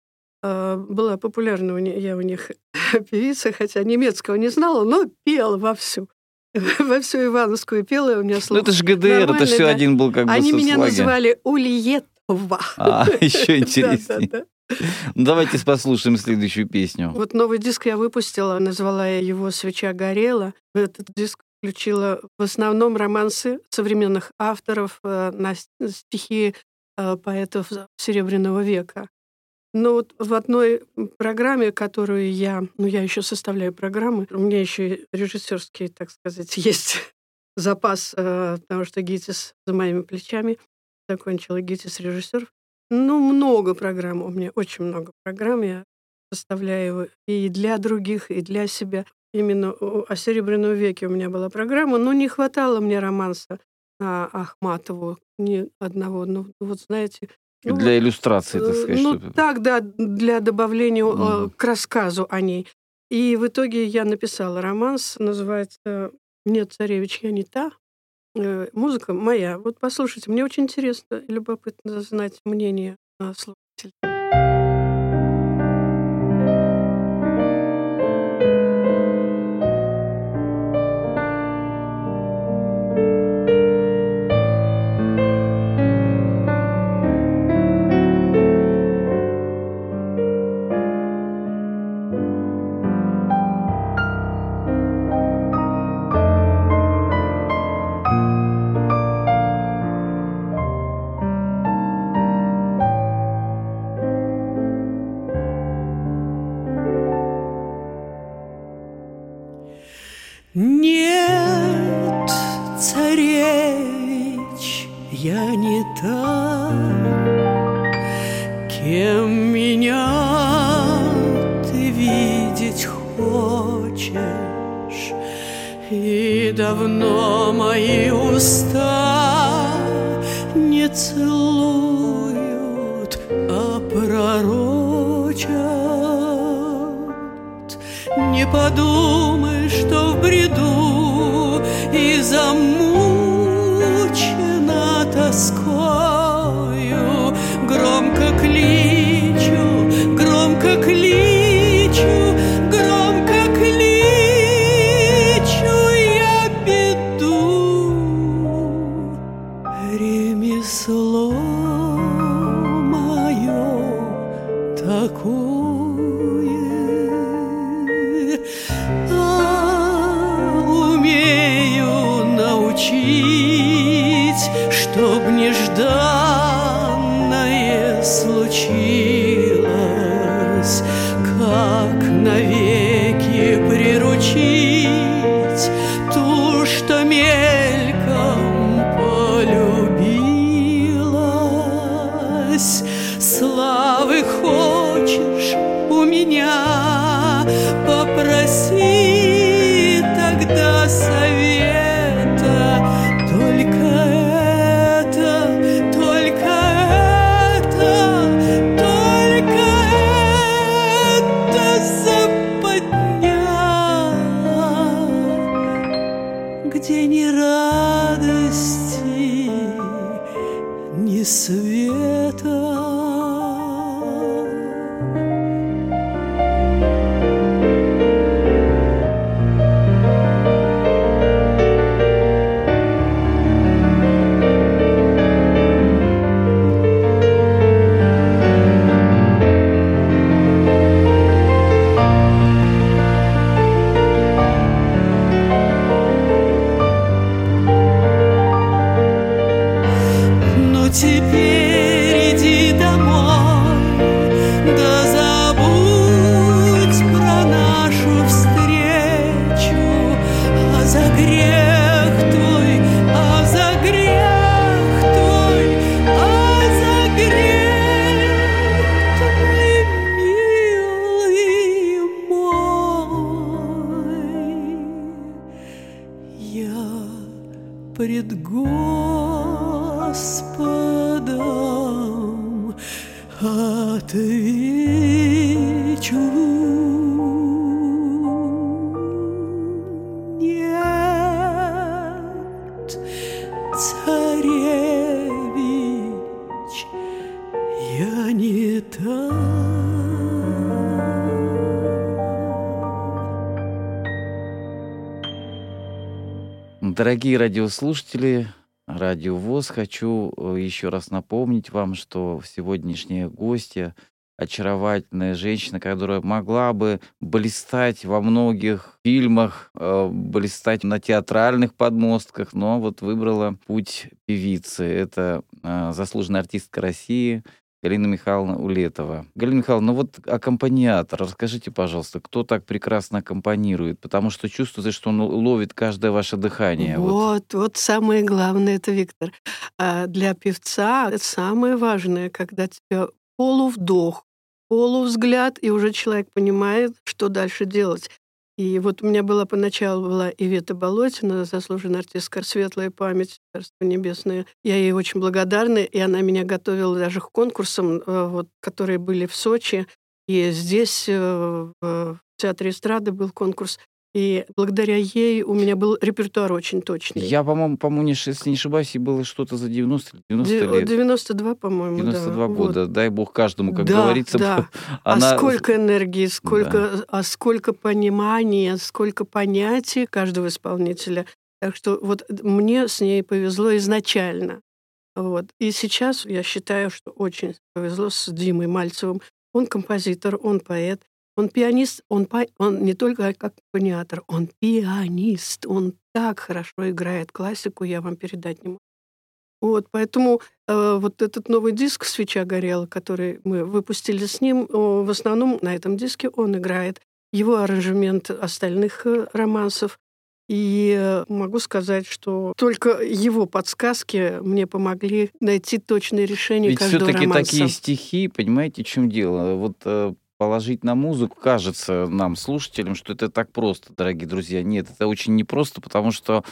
Э, 0.44 0.78
Была 0.78 1.18
популярна 1.18 1.78
я 1.78 2.16
у 2.18 2.22
них 2.22 2.51
певица, 3.12 3.51
хотя 3.51 3.84
немецкого 3.84 4.36
не 4.36 4.50
знала, 4.50 4.84
но 4.84 5.06
пела 5.24 5.58
вовсю. 5.58 6.10
Во 6.80 7.00
всю 7.01 7.25
Ивановскую 7.25 7.84
пела, 7.84 8.20
у 8.20 8.24
меня 8.24 8.36
Ну 8.36 8.42
слух 8.42 8.62
это 8.62 8.72
же 8.72 8.84
ГДР, 8.84 9.32
это 9.36 9.46
все 9.46 9.60
да. 9.66 9.70
один 9.70 9.98
был 9.98 10.12
как 10.12 10.25
бы 10.25 10.32
Они 10.32 10.51
меня 10.51 10.78
называли 10.78 11.39
Ульетова. 11.44 12.60
А, 12.78 13.06
еще 13.22 13.60
интереснее. 13.60 14.28
да, 14.32 14.39
да. 14.39 14.46
Ну, 15.15 15.25
Давайте 15.25 15.63
послушаем 15.65 16.17
следующую 16.17 16.67
песню. 16.67 17.09
Вот 17.11 17.33
новый 17.33 17.57
диск 17.57 17.85
я 17.88 17.97
выпустила, 17.97 18.59
назвала 18.59 19.07
я 19.07 19.19
его 19.19 19.51
«Свеча 19.51 19.93
горела». 19.93 20.53
Этот 20.75 21.07
диск 21.15 21.43
включила 21.61 22.21
в 22.38 22.43
основном 22.43 22.95
романсы 22.95 23.59
современных 23.69 24.31
авторов 24.39 24.99
э, 25.03 25.31
на 25.31 25.55
с- 25.55 25.67
стихи 25.89 26.55
э, 26.97 27.17
поэтов 27.17 27.69
Серебряного 27.97 28.61
века. 28.63 29.09
Но 29.73 29.93
вот 29.93 30.15
в 30.17 30.33
одной 30.33 30.83
программе, 31.17 31.71
которую 31.71 32.31
я, 32.31 32.63
ну 32.77 32.88
я 32.88 33.03
еще 33.03 33.21
составляю 33.21 33.73
программы, 33.73 34.27
у 34.31 34.39
меня 34.39 34.59
еще 34.61 35.05
режиссерский, 35.11 35.89
так 35.89 36.11
сказать, 36.11 36.55
есть 36.57 37.13
запас, 37.57 38.13
э, 38.15 38.57
потому 38.61 38.85
что 38.85 39.01
ГИТИС 39.01 39.53
за 39.67 39.73
моими 39.73 40.01
плечами 40.01 40.57
закончила 41.09 41.59
ГИТИС 41.59 41.99
режиссер. 41.99 42.47
Ну, 42.91 43.19
много 43.19 43.75
программ 43.75 44.22
у 44.22 44.29
меня, 44.29 44.51
очень 44.55 44.86
много 44.86 45.12
программ. 45.24 45.62
Я 45.62 45.84
составляю 46.34 47.10
и 47.27 47.50
для 47.50 47.77
других, 47.77 48.31
и 48.31 48.41
для 48.41 48.67
себя. 48.67 49.05
Именно 49.34 49.72
о 49.74 50.15
Серебряном 50.15 50.74
веке 50.74 51.08
у 51.08 51.10
меня 51.10 51.29
была 51.29 51.50
программа, 51.50 51.98
но 52.00 52.13
не 52.13 52.27
хватало 52.27 52.79
мне 52.79 53.00
романса 53.00 53.60
на 54.00 54.25
Ахматову 54.25 55.17
ни 55.38 55.69
одного. 55.79 56.25
Ну, 56.25 56.48
вот 56.60 56.79
знаете... 56.81 57.29
ну, 57.63 57.75
Для 57.75 57.98
иллюстрации, 57.98 58.60
так 58.60 58.69
Э, 58.69 58.74
сказать. 58.74 59.01
Ну, 59.03 59.13
чтобы- 59.19 59.34
так, 59.34 59.62
да, 59.62 59.81
для 59.81 60.39
добавления 60.39 61.05
Мгм. 61.05 61.51
к 61.51 61.63
рассказу 61.63 62.25
о 62.29 62.41
ней. 62.41 62.67
И 63.12 63.36
в 63.36 63.46
итоге 63.48 63.86
я 63.86 64.05
написала 64.05 64.62
романс, 64.62 65.17
называется 65.19 66.12
«Нет, 66.46 66.74
царевич, 66.74 67.19
я 67.22 67.31
не 67.31 67.43
та». 67.43 67.72
Э, 68.36 68.67
Музыка 68.74 69.13
моя. 69.13 69.57
Вот 69.57 69.79
послушайте, 69.79 70.31
мне 70.31 70.43
очень 70.43 70.63
интересно 70.63 71.15
и 71.15 71.31
любопытно 71.31 72.01
знать 72.01 72.39
мнение 72.45 72.95
э, 73.19 73.33
слушателей. 73.36 74.09
Дорогие 306.99 307.38
радиослушатели, 307.38 308.49
Радио 308.85 309.38
ВОЗ, 309.38 309.69
хочу 309.69 310.33
э, 310.35 310.57
еще 310.59 310.89
раз 310.89 311.12
напомнить 311.12 311.69
вам, 311.69 311.95
что 311.95 312.41
сегодняшняя 312.45 313.29
гостья 313.29 313.95
очаровательная 314.35 315.33
женщина, 315.33 315.79
которая 315.79 316.19
могла 316.19 316.73
бы 316.73 316.99
блистать 317.21 318.03
во 318.03 318.19
многих 318.19 318.99
фильмах, 319.05 319.71
э, 319.75 320.09
блистать 320.12 320.83
на 320.83 320.99
театральных 320.99 321.73
подмостках, 321.73 322.51
но 322.51 322.81
вот 322.81 322.99
выбрала 322.99 323.57
путь 323.65 324.09
певицы. 324.25 324.83
Это 324.83 325.43
э, 325.63 325.93
заслуженная 325.93 326.41
артистка 326.41 326.81
России 326.81 327.45
Галина 327.82 328.08
Михайловна 328.08 328.58
Улетова. 328.58 329.26
Галина 329.36 329.60
Михайловна, 329.60 329.92
ну 329.92 329.98
вот 329.98 330.20
аккомпаниатор, 330.28 331.20
расскажите, 331.22 331.72
пожалуйста, 331.72 332.20
кто 332.20 332.44
так 332.44 332.65
прекрасно 332.65 333.20
аккомпанирует? 333.20 334.00
Потому 334.00 334.30
что 334.30 334.50
чувствуется, 334.50 334.92
что 334.92 335.10
он 335.10 335.22
ловит 335.22 335.74
каждое 335.74 336.12
ваше 336.12 336.36
дыхание. 336.36 336.98
Вот, 336.98 337.12
вот, 337.12 337.54
вот 337.54 337.78
самое 337.78 338.24
главное, 338.24 338.76
это 338.76 338.92
Виктор. 338.92 339.32
А 339.78 340.08
для 340.08 340.34
певца 340.34 341.10
это 341.10 341.24
самое 341.24 341.78
важное, 341.78 342.30
когда 342.30 342.68
тебе 342.68 343.08
полувдох, 343.38 344.26
полувзгляд, 344.68 345.58
и 345.62 345.70
уже 345.70 345.94
человек 345.94 346.28
понимает, 346.34 346.94
что 347.06 347.30
дальше 347.30 347.65
делать. 347.65 348.10
И 348.60 348.78
вот 348.80 349.02
у 349.02 349.08
меня 349.08 349.24
была 349.24 349.45
поначалу 349.45 350.10
была 350.10 350.30
Ивета 350.38 350.74
Болотина, 350.74 351.45
заслуженная 351.45 352.02
артистка, 352.02 352.43
светлая 352.43 352.91
память, 352.91 353.39
Царство 353.54 353.86
Небесное. 353.86 354.45
Я 354.65 354.76
ей 354.76 354.91
очень 354.91 355.22
благодарна, 355.22 355.78
и 355.78 355.98
она 355.98 356.19
меня 356.19 356.43
готовила 356.43 357.00
даже 357.00 357.22
к 357.22 357.30
конкурсам, 357.32 358.02
э, 358.06 358.28
вот, 358.28 358.50
которые 358.60 358.98
были 358.98 359.28
в 359.28 359.34
Сочи. 359.34 359.88
И 360.28 360.52
здесь, 360.52 361.06
э, 361.08 361.72
в 361.82 362.19
Театре 362.36 362.72
эстрады, 362.72 363.13
был 363.13 363.30
конкурс. 363.30 363.80
И 364.15 364.45
благодаря 364.56 364.95
ей 364.95 365.43
у 365.43 365.54
меня 365.54 365.76
был 365.76 365.98
репертуар 366.02 366.52
очень 366.52 366.82
точный. 366.82 367.22
Я, 367.22 367.43
по-моему, 367.43 367.78
по-моему, 367.78 368.04
не, 368.06 368.12
если 368.13 368.50
не 368.50 368.56
ошибаюсь, 368.56 368.95
и 368.95 369.00
было 369.00 369.24
что-то 369.24 369.56
за 369.56 369.69
90 369.69 370.17
или 370.17 370.24
90 370.30 370.54
Де- 370.54 370.80
лет. 370.80 370.88
92, 370.88 371.56
по-моему, 371.56 371.98
92 372.00 372.48
да. 372.48 372.54
года. 372.54 372.88
Дай 372.88 373.10
бог 373.10 373.34
каждому, 373.34 373.74
как 373.74 373.86
Да, 373.86 374.04
говорится. 374.04 374.39
да. 374.39 374.69
Она... 375.04 375.34
А 375.34 375.38
сколько 375.38 375.76
энергии, 375.76 376.26
сколько, 376.26 377.06
а 377.08 377.22
сколько 377.22 377.74
понимания, 377.74 378.78
сколько 378.78 379.26
понятий 379.26 380.08
каждого 380.08 380.48
исполнителя. 380.48 381.28
Так 381.62 381.76
что 381.76 382.00
вот 382.02 382.24
мне 382.41 382.88
с 382.88 383.02
ней 383.02 383.22
повезло 383.22 383.76
изначально. 383.78 384.62
Вот. 385.15 385.45
И 385.60 385.72
сейчас 385.72 386.26
я 386.26 386.41
считаю, 386.41 386.89
что 386.89 387.12
очень 387.12 387.56
повезло 387.76 388.10
с 388.10 388.32
Димой 388.32 388.67
Мальцевым. 388.67 389.22
Он 389.54 389.67
композитор, 389.67 390.39
он 390.41 390.62
поэт, 390.62 391.02
он 391.39 391.49
пианист, 391.49 392.02
он, 392.10 392.28
он 392.58 392.84
не 392.84 392.93
только 392.93 393.34
как 393.34 393.54
аккомпаниатор, 393.54 394.23
он 394.28 394.49
пианист, 394.60 395.65
он 395.65 395.93
так 396.13 396.39
хорошо 396.39 396.89
играет 396.89 397.32
классику, 397.32 397.86
я 397.86 398.02
вам 398.02 398.17
передать 398.17 398.63
не 398.63 398.71
могу. 398.71 398.80
Вот, 399.62 399.88
поэтому 399.91 400.41
э, 400.67 400.97
вот 400.99 401.21
этот 401.21 401.49
новый 401.49 401.71
диск 401.71 402.06
«Свеча 402.06 402.45
горела», 402.45 402.88
который 402.88 403.39
мы 403.43 403.65
выпустили 403.65 404.25
с 404.25 404.41
ним, 404.41 404.67
о, 404.69 405.04
в 405.04 405.10
основном 405.10 405.60
на 405.62 405.75
этом 405.75 405.97
диске 405.97 406.30
он 406.30 406.58
играет 406.58 407.02
его 407.32 407.58
аранжемент 407.58 408.32
остальных 408.32 409.06
э, 409.06 409.28
романсов. 409.34 409.97
И 410.47 410.95
э, 410.97 411.25
могу 411.30 411.60
сказать, 411.60 412.08
что 412.08 412.54
только 412.58 413.02
его 413.02 413.45
подсказки 413.45 414.39
мне 414.41 414.65
помогли 414.65 415.32
найти 415.39 415.78
точное 415.78 416.25
решение 416.25 416.71
Ведь 416.71 416.80
каждого 416.80 417.06
все-таки 417.06 417.25
романса. 417.25 417.52
такие 417.52 417.69
стихи, 417.69 418.28
понимаете, 418.28 418.84
в 418.84 418.88
чем 418.88 419.10
дело? 419.10 419.56
Вот 419.56 419.78
э, 419.86 420.13
положить 420.39 420.86
на 420.86 420.95
музыку 420.95 421.38
кажется 421.39 422.08
нам, 422.08 422.38
слушателям, 422.38 422.95
что 422.95 423.12
это 423.12 423.30
так 423.30 423.52
просто, 423.52 423.93
дорогие 423.93 424.25
друзья. 424.25 424.63
Нет, 424.63 424.89
это 424.89 425.06
очень 425.06 425.36
непросто, 425.36 425.82
потому 425.82 426.12
что 426.12 426.45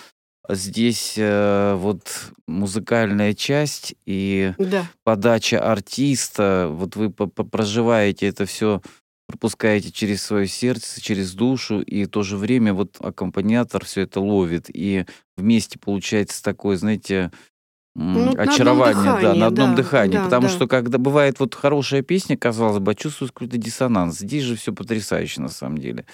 здесь 0.49 1.15
э, 1.17 1.73
вот 1.75 2.33
музыкальная 2.47 3.33
часть 3.33 3.95
и 4.05 4.53
Да, 4.57 4.85
подача 5.05 5.59
артиста, 5.71 6.67
вот 6.69 6.97
вы 6.97 7.09
проживаете 7.09 8.27
это 8.27 8.45
все, 8.45 8.81
пропускаете 9.25 9.89
через 9.91 10.21
свое 10.21 10.47
сердце, 10.47 11.01
через 11.01 11.33
душу, 11.33 11.81
и 11.81 12.03
в 12.03 12.09
то 12.09 12.23
же 12.23 12.35
время 12.35 12.73
вот 12.73 12.97
аккомпаниатор 12.99 13.85
все 13.85 14.01
это 14.01 14.19
ловит, 14.19 14.65
и 14.67 15.05
вместе 15.37 15.79
получается 15.79 16.43
такое, 16.43 16.75
знаете, 16.75 17.31
Ну, 17.99 18.31
на 18.31 18.43
очарование, 18.43 19.03
да, 19.03 19.15
дыхании, 19.15 19.39
на 19.39 19.47
одном 19.47 19.69
да, 19.71 19.75
дыхании, 19.77 20.17
да, 20.17 20.23
потому 20.25 20.47
да. 20.47 20.53
что 20.53 20.67
когда 20.67 20.99
бывает 20.99 21.39
вот 21.39 21.55
хорошая 21.55 22.03
песня, 22.03 22.37
казалось 22.37 22.77
бы, 22.77 22.93
чувствуешь 22.93 23.31
какой-то 23.31 23.57
диссонанс. 23.57 24.19
Здесь 24.19 24.43
же 24.43 24.55
все 24.55 24.71
потрясающе 24.71 25.41
на 25.41 25.47
самом 25.49 25.79
деле. 25.79 26.05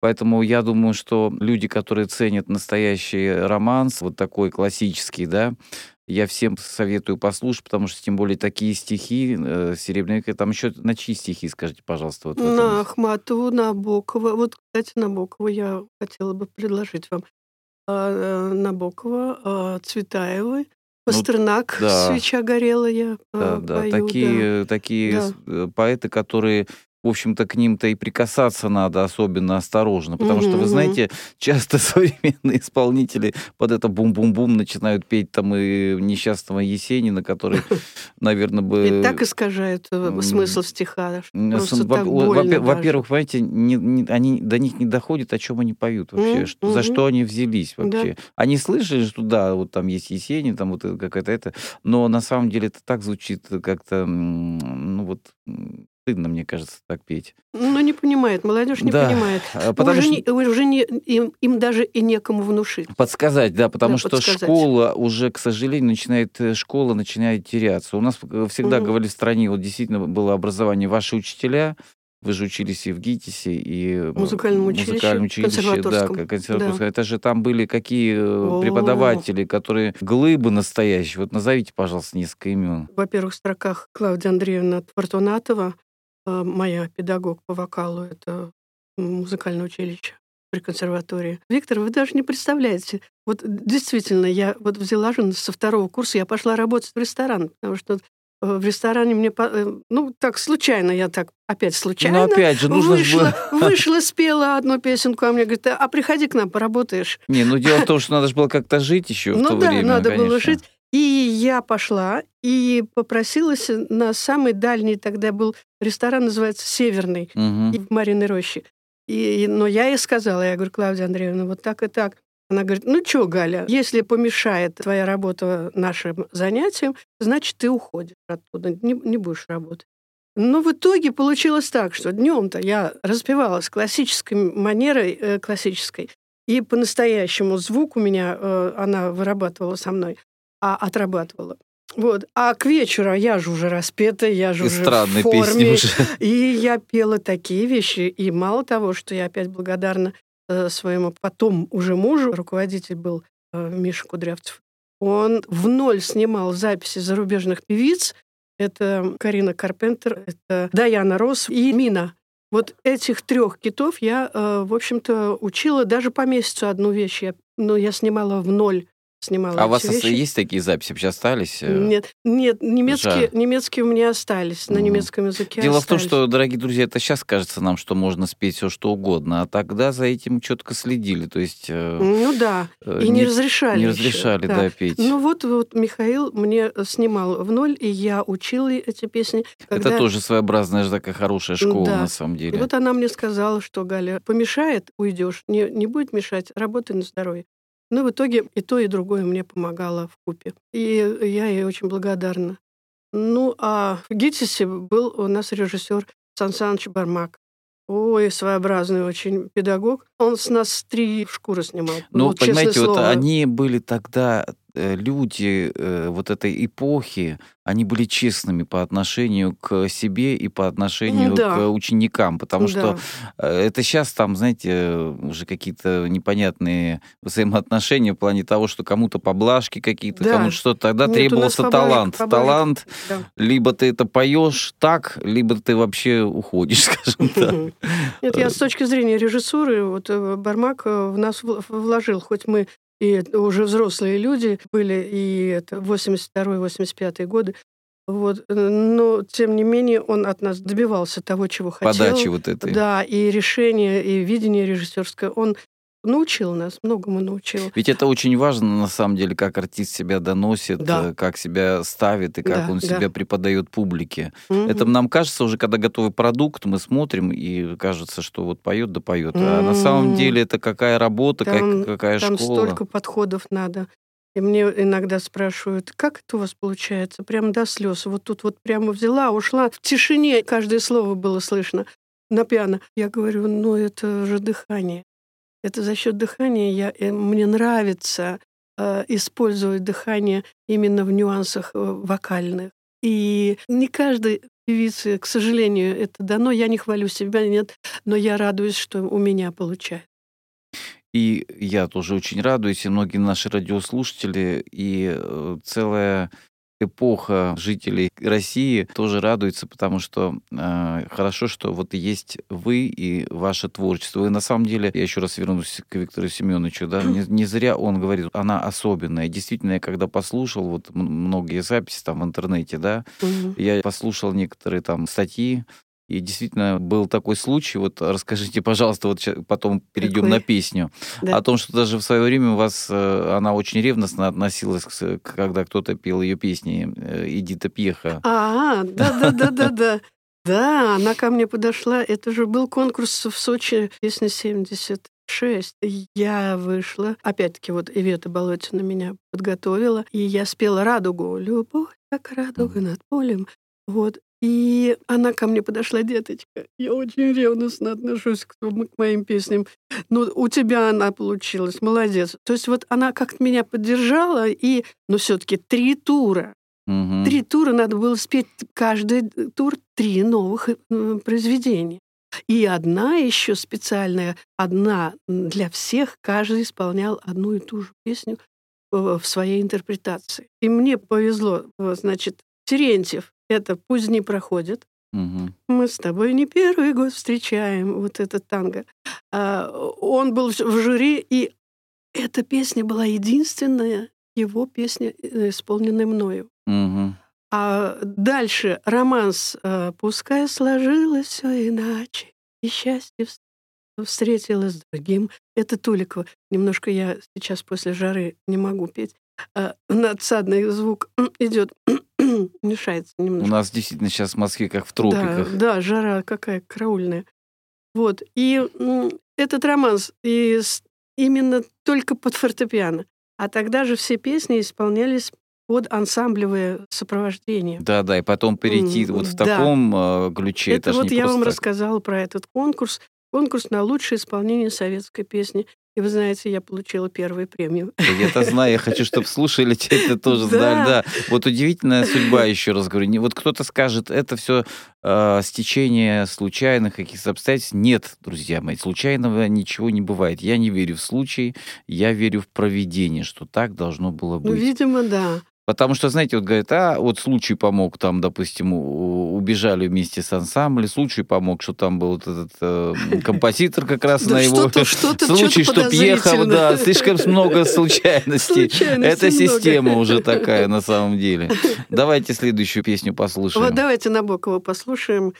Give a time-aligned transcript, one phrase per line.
[0.00, 5.54] Поэтому я думаю, что люди, которые ценят настоящий романс, вот такой классический, да,
[6.08, 10.72] я всем советую послушать, потому что тем более такие стихи э, Серебряный век, там еще
[10.76, 14.32] на чьи стихи, скажите, пожалуйста, вот на Ахматову, на Бокова.
[14.32, 17.22] Вот, кстати, Набокова я хотела бы предложить вам.
[17.86, 20.68] А, э, Набокова, а, Цветаевой,
[21.12, 22.06] Пастернак, Ну, да.
[22.08, 23.98] «Свеча горела» я Да, а, да, пою, да.
[23.98, 25.32] такие, такие Да.
[25.46, 26.66] э, поэты, которые,
[27.02, 31.78] в общем-то, к ним-то и прикасаться надо особенно осторожно, потому что, Мгм, вы знаете, часто
[31.78, 37.60] современные исполнители под это бум-бум-бум начинают петь там и несчастного Есенина, который,
[38.20, 38.88] наверное, бы...
[38.88, 41.22] И так искажает э, смысл стиха.
[41.22, 42.60] что.
[42.60, 47.06] Во-первых, понимаете, они, до них не доходит, о чем они поют вообще, что, за что
[47.06, 48.16] они взялись вообще.
[48.34, 52.50] Они слышали, что да, вот там есть Есенин, там вот какая-то это, но на самом
[52.50, 55.20] деле это так звучит как-то, ну вот,
[56.08, 57.34] стыдно, мне кажется, так петь.
[57.52, 59.42] Ну, не понимает, молодежь не Да, понимает.
[59.52, 60.10] а, потому уже что...
[60.32, 62.88] не, уже не, им, им даже и некому внушить.
[62.96, 64.40] Подсказать, да, потому Да, что подсказать.
[64.42, 67.96] школа уже, к сожалению, начинает, э, школа начинает теряться.
[67.98, 68.86] У нас э, всегда Мгм.
[68.86, 71.76] говорили в стране, вот действительно было образование, ваши учителя,
[72.20, 76.16] вы же учились и в ГИТИСе, и э, В музыкальном училище, музыкальном училище, да, консерваторском.
[76.16, 76.86] к- консерваторском.
[76.86, 78.60] Это же там были какие э, О.
[78.60, 81.20] преподаватели, которые глыбы настоящие.
[81.22, 82.88] Вот назовите, пожалуйста, несколько имен.
[82.96, 85.74] Во первых строках Клавдия Андреевна Фортунатова,
[86.28, 88.52] моя педагог по вокалу, это
[88.96, 90.14] музыкальное училище
[90.50, 91.40] при консерватории.
[91.48, 93.00] Виктор, вы даже не представляете.
[93.26, 97.76] Вот действительно, я вот взяла же со второго курса, я пошла работать в ресторан, потому
[97.76, 97.98] что э,
[98.40, 102.92] в ресторане мне, э, ну, так случайно, я так опять случайно Ну, опять же, нужно
[102.92, 103.60] вышла, было...
[103.68, 107.20] вышла, спела одну песенку, а мне говорит, а приходи к нам, поработаешь.
[107.28, 109.56] Не, ну дело в том, что надо же было как-то жить еще в Ну то
[109.56, 110.52] да, время, надо было конечно.
[110.52, 110.64] жить.
[110.92, 117.90] И я пошла и попросилась на самый дальний тогда был ресторан, называется «Северный», и в
[117.90, 118.64] Мариной роще.
[119.06, 122.16] И, но я ей сказала, я говорю, Клавдия Андреевна, вот так и так.
[122.50, 128.70] Она говорит, ну что, Галя, если помешает твоя работа нашим занятиям, значит, ты уходишь оттуда,
[128.70, 129.86] не, не будешь работать.
[130.34, 136.10] Но в итоге получилось так, что днем-то я распевалась классической манерой, э, классической,
[136.46, 140.16] и по-настоящему звук у меня, э, она вырабатывала со мной,
[140.60, 141.56] а отрабатывала.
[141.96, 142.26] Вот.
[142.34, 145.72] А к вечеру я же уже распета, я же уже в форме.
[145.72, 145.88] Уже.
[146.18, 148.00] И я пела такие вещи.
[148.00, 150.12] И мало того, что я опять благодарна
[150.48, 154.62] э, своему потом уже мужу, руководитель был э, Миша Кудрявцев,
[155.00, 158.14] он в ноль снимал записи зарубежных певиц,
[158.58, 162.14] это Карина Карпентер, это Даяна Рос и Мина.
[162.50, 167.22] Вот этих трех китов я, э, в общем-то, учила даже по месяцу одну вещь.
[167.22, 168.86] Я, но я снимала в ноль
[169.20, 169.62] снимала.
[169.62, 170.06] А у вас вещи.
[170.06, 171.62] есть такие записи вообще остались?
[171.62, 171.76] Э?
[171.76, 176.02] Нет, нет, немецкие, немецкие у меня остались, на немецком языке Дело остались.
[176.02, 179.42] в том, что, дорогие друзья, это сейчас кажется нам, что можно спеть все что угодно,
[179.42, 181.66] а тогда за этим четко следили, то есть...
[181.68, 184.62] Э, ну да, и не, не разрешали Не разрешали, еще, да.
[184.62, 184.98] да, петь.
[184.98, 189.44] Ну вот, вот Михаил мне снимал в ноль, и я учила эти песни.
[189.68, 189.90] Когда...
[189.90, 192.00] Это тоже своеобразная такая хорошая школа, да.
[192.00, 192.56] на самом деле.
[192.56, 197.02] И вот она мне сказала, что, Галя, помешает, уйдешь, не, не будет мешать, работай на
[197.02, 197.44] здоровье.
[197.90, 200.52] Ну, в итоге и то, и другое мне помогало в купе.
[200.72, 202.58] И я ей очень благодарна.
[203.12, 206.06] Ну, а в ГИТИСе был у нас режиссер
[206.38, 207.38] Сан Саныч Бармак.
[207.88, 210.04] Ой, своеобразный очень педагог.
[210.18, 211.96] Он с нас три шкуры снимал.
[212.10, 214.46] Ну, вот, понимаете, вот они были тогда
[214.78, 221.34] люди э, вот этой эпохи, они были честными по отношению к себе и по отношению
[221.34, 221.54] да.
[221.54, 222.70] к ученикам, потому да.
[222.70, 222.98] что
[223.36, 229.80] э, это сейчас там, знаете, уже какие-то непонятные взаимоотношения в плане того, что кому-то поблажки
[229.80, 230.32] какие-то, да.
[230.32, 230.80] кому-то что-то.
[230.80, 232.16] Тогда Нет, требовался талант.
[232.16, 232.46] Поблажек.
[232.46, 233.18] Талант, да.
[233.36, 237.54] либо ты это поешь так, либо ты вообще уходишь, скажем так.
[238.22, 242.66] Нет, я с точки зрения режиссуры, вот Бармак в нас вложил, хоть мы
[243.00, 247.54] и уже взрослые люди были, и это 82-85 годы.
[248.06, 248.44] Вот.
[248.48, 251.92] Но, тем не менее, он от нас добивался того, чего хотел.
[251.92, 252.72] Подачи вот этой.
[252.72, 255.30] Да, и решение, и видение режиссерское.
[255.30, 255.56] Он
[256.04, 257.72] научил нас, многому научил.
[257.74, 261.10] Ведь это очень важно, на самом деле, как артист себя доносит, да.
[261.10, 262.86] Э, как себя ставит и как да, он да.
[262.86, 264.32] себя преподает публике.
[264.48, 264.68] Угу.
[264.68, 269.00] Это нам кажется уже, когда готовый продукт, мы смотрим и кажется, что вот поет да
[269.00, 269.36] поет.
[269.36, 269.44] Угу.
[269.44, 272.56] А на самом деле это какая работа, там, как, какая там школа.
[272.56, 273.88] Там столько подходов надо.
[274.36, 277.24] И мне иногда спрашивают, как это у вас получается?
[277.24, 278.06] Прям до слез.
[278.06, 279.68] Вот тут вот прямо взяла, ушла.
[279.68, 281.86] В тишине каждое слово было слышно
[282.30, 282.80] на пиано.
[282.94, 285.02] Я говорю, ну это же дыхание.
[285.62, 288.38] Это за счет дыхания я, э, мне нравится
[288.76, 292.70] э, использовать дыхание именно в нюансах э, вокальных.
[293.02, 296.50] И не каждой певице, к сожалению, это дано.
[296.50, 300.08] Я не хвалю себя, нет, но я радуюсь, что у меня получается.
[301.14, 306.30] И я тоже очень радуюсь, и многие наши радиослушатели, и э, целая
[306.80, 313.68] эпоха жителей России тоже радуется, потому что э, хорошо, что вот есть вы и ваше
[313.68, 314.26] творчество.
[314.26, 317.76] И на самом деле, я еще раз вернусь к Виктору Семеновичу, да, не, не зря
[317.76, 319.28] он говорит, она особенная.
[319.28, 323.54] Действительно, я когда послушал вот многие записи там в интернете, да, угу.
[323.56, 325.64] я послушал некоторые там статьи,
[326.08, 330.30] и действительно был такой случай, вот расскажите, пожалуйста, вот потом перейдем Какой?
[330.30, 330.90] на песню,
[331.22, 331.36] да.
[331.36, 334.84] о том, что даже в свое время у вас э, она очень ревностно относилась,
[335.22, 338.20] когда кто-то пел ее песни, э, Эдита Пьеха.
[338.24, 340.00] А, да-да-да-да-да.
[340.44, 342.02] Да, она ко мне подошла.
[342.02, 345.74] Это же был конкурс в Сочи, песня 76.
[346.14, 347.16] Я вышла.
[347.22, 350.06] Опять-таки, вот Ивета Болотина меня подготовила.
[350.10, 351.36] И я спела «Радугу».
[351.36, 353.46] «Любовь, как радуга над полем».
[353.86, 354.20] Вот.
[354.40, 359.66] И она ко мне подошла, деточка, я очень ревностно отношусь к, к моим песням.
[360.10, 362.36] Ну, у тебя она получилась, молодец.
[362.44, 366.54] То есть вот она как-то меня поддержала, и, но ну, все таки три тура.
[366.86, 367.24] Угу.
[367.24, 371.98] Три тура надо было спеть, каждый тур три новых э, произведения.
[372.46, 378.38] И одна еще специальная, одна для всех, каждый исполнял одну и ту же песню
[378.92, 380.48] в своей интерпретации.
[380.62, 384.86] И мне повезло, значит, Терентьев это «Пусть не проходит».
[385.12, 385.52] Угу.
[385.68, 388.84] Мы с тобой не первый год встречаем вот этот танго.
[389.32, 391.52] А, он был в жюри, и
[392.14, 396.50] эта песня была единственная его песня, э, исполненная мною.
[396.66, 397.14] Угу.
[397.50, 403.26] А дальше романс э, «Пускай сложилось все иначе, и счастье
[404.02, 405.30] встретилось с другим».
[405.56, 406.26] Это Туликова.
[406.50, 409.14] Немножко я сейчас после жары не могу петь.
[409.54, 411.72] А, надсадный звук идет
[412.62, 413.46] мешается немножко.
[413.46, 415.52] У нас действительно сейчас в Москве как в тропиках.
[415.52, 417.24] Да, да жара какая караульная.
[417.94, 418.22] Вот.
[418.34, 418.62] И
[419.36, 420.60] этот романс, и
[421.16, 423.06] именно только под фортепиано.
[423.36, 425.32] А тогда же все песни исполнялись
[425.68, 427.78] под ансамблевое сопровождение.
[427.80, 429.44] Да, да, и потом перейти М, вот в да.
[429.44, 430.72] таком э, ключе.
[430.72, 431.48] Это ж вот я вам так.
[431.48, 433.00] рассказала про этот конкурс.
[433.30, 435.66] Конкурс на лучшее исполнение советской песни.
[435.98, 437.92] И вы знаете, я получила первую премию.
[437.98, 440.86] Да Я-то знаю, я хочу, чтобы слушали, те это тоже знали.
[440.86, 441.04] Да.
[441.28, 443.20] Вот удивительная судьба, еще раз говорю.
[443.20, 444.62] Вот кто-то скажет, это все
[445.42, 447.74] стечение случайных каких-то обстоятельств.
[447.74, 450.40] Нет, друзья мои, случайного ничего не бывает.
[450.40, 451.56] Я не верю в случай,
[451.88, 454.60] я верю в провидение, что так должно было Ну, быть.
[454.60, 455.40] видимо, да.
[455.68, 460.88] Потому что, знаете, вот говорят, а вот случай помог, там, допустим, убежали вместе с ансамблем,
[460.88, 465.92] случай помог, что там был вот этот э, композитор как раз на его случай, чтоб
[465.92, 468.72] ехал, да, слишком много случайностей.
[468.82, 471.50] Это система уже такая на самом деле.
[471.90, 473.66] Давайте следующую песню послушаем.
[473.66, 475.34] Вот давайте Набокова послушаем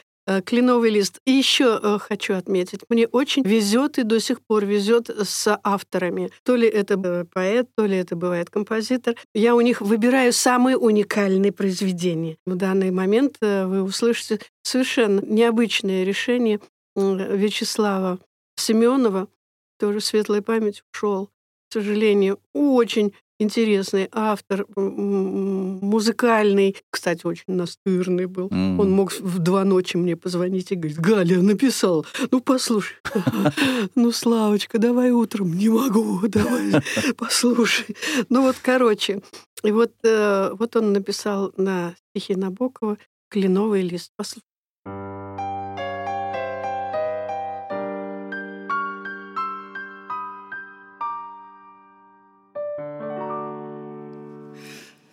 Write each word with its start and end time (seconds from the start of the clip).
«Кленовый 0.44 0.90
лист». 0.90 1.20
И 1.24 1.32
еще 1.32 1.78
э, 1.82 1.98
хочу 1.98 2.34
отметить, 2.34 2.80
мне 2.88 3.06
очень 3.06 3.42
везет 3.42 3.98
и 3.98 4.02
до 4.02 4.20
сих 4.20 4.40
пор 4.42 4.64
везет 4.64 5.08
с 5.10 5.58
авторами. 5.62 6.30
То 6.44 6.56
ли 6.56 6.68
это 6.68 6.94
э, 6.94 7.24
поэт, 7.24 7.68
то 7.76 7.86
ли 7.86 7.96
это 7.96 8.16
бывает 8.16 8.50
композитор. 8.50 9.14
Я 9.34 9.54
у 9.54 9.60
них 9.60 9.80
выбираю 9.80 10.32
самые 10.32 10.76
уникальные 10.76 11.52
произведения. 11.52 12.36
В 12.46 12.56
данный 12.56 12.90
момент 12.90 13.36
э, 13.40 13.66
вы 13.66 13.82
услышите 13.82 14.40
совершенно 14.62 15.20
необычное 15.20 16.04
решение 16.04 16.60
Вячеслава 16.96 18.18
Семенова, 18.56 19.28
тоже 19.78 20.00
светлая 20.00 20.42
память, 20.42 20.82
ушел. 20.92 21.30
К 21.68 21.74
сожалению, 21.74 22.40
очень 22.54 23.12
интересный 23.38 24.08
автор, 24.12 24.66
музыкальный, 24.76 26.76
кстати, 26.90 27.26
очень 27.26 27.54
настырный 27.54 28.26
был. 28.26 28.48
М. 28.50 28.80
Он 28.80 28.90
мог 28.90 29.12
в 29.12 29.38
два 29.38 29.64
ночи 29.64 29.96
мне 29.96 30.16
позвонить 30.16 30.72
и 30.72 30.74
говорить, 30.74 30.98
Галя 30.98 31.40
написал, 31.40 32.06
ну 32.30 32.40
послушай, 32.40 32.96
ну 33.94 34.12
Славочка, 34.12 34.78
давай 34.78 35.10
утром, 35.10 35.54
не 35.54 35.68
могу, 35.68 36.20
давай 36.28 36.72
послушай. 37.16 37.96
Ну 38.28 38.42
вот, 38.42 38.56
короче, 38.60 39.22
и 39.62 39.72
вот, 39.72 39.92
э, 40.04 40.50
вот 40.52 40.76
он 40.76 40.92
написал 40.92 41.52
на 41.56 41.94
стихи 42.10 42.34
Набокова 42.34 42.98
«Кленовый 43.30 43.82
лист». 43.82 44.12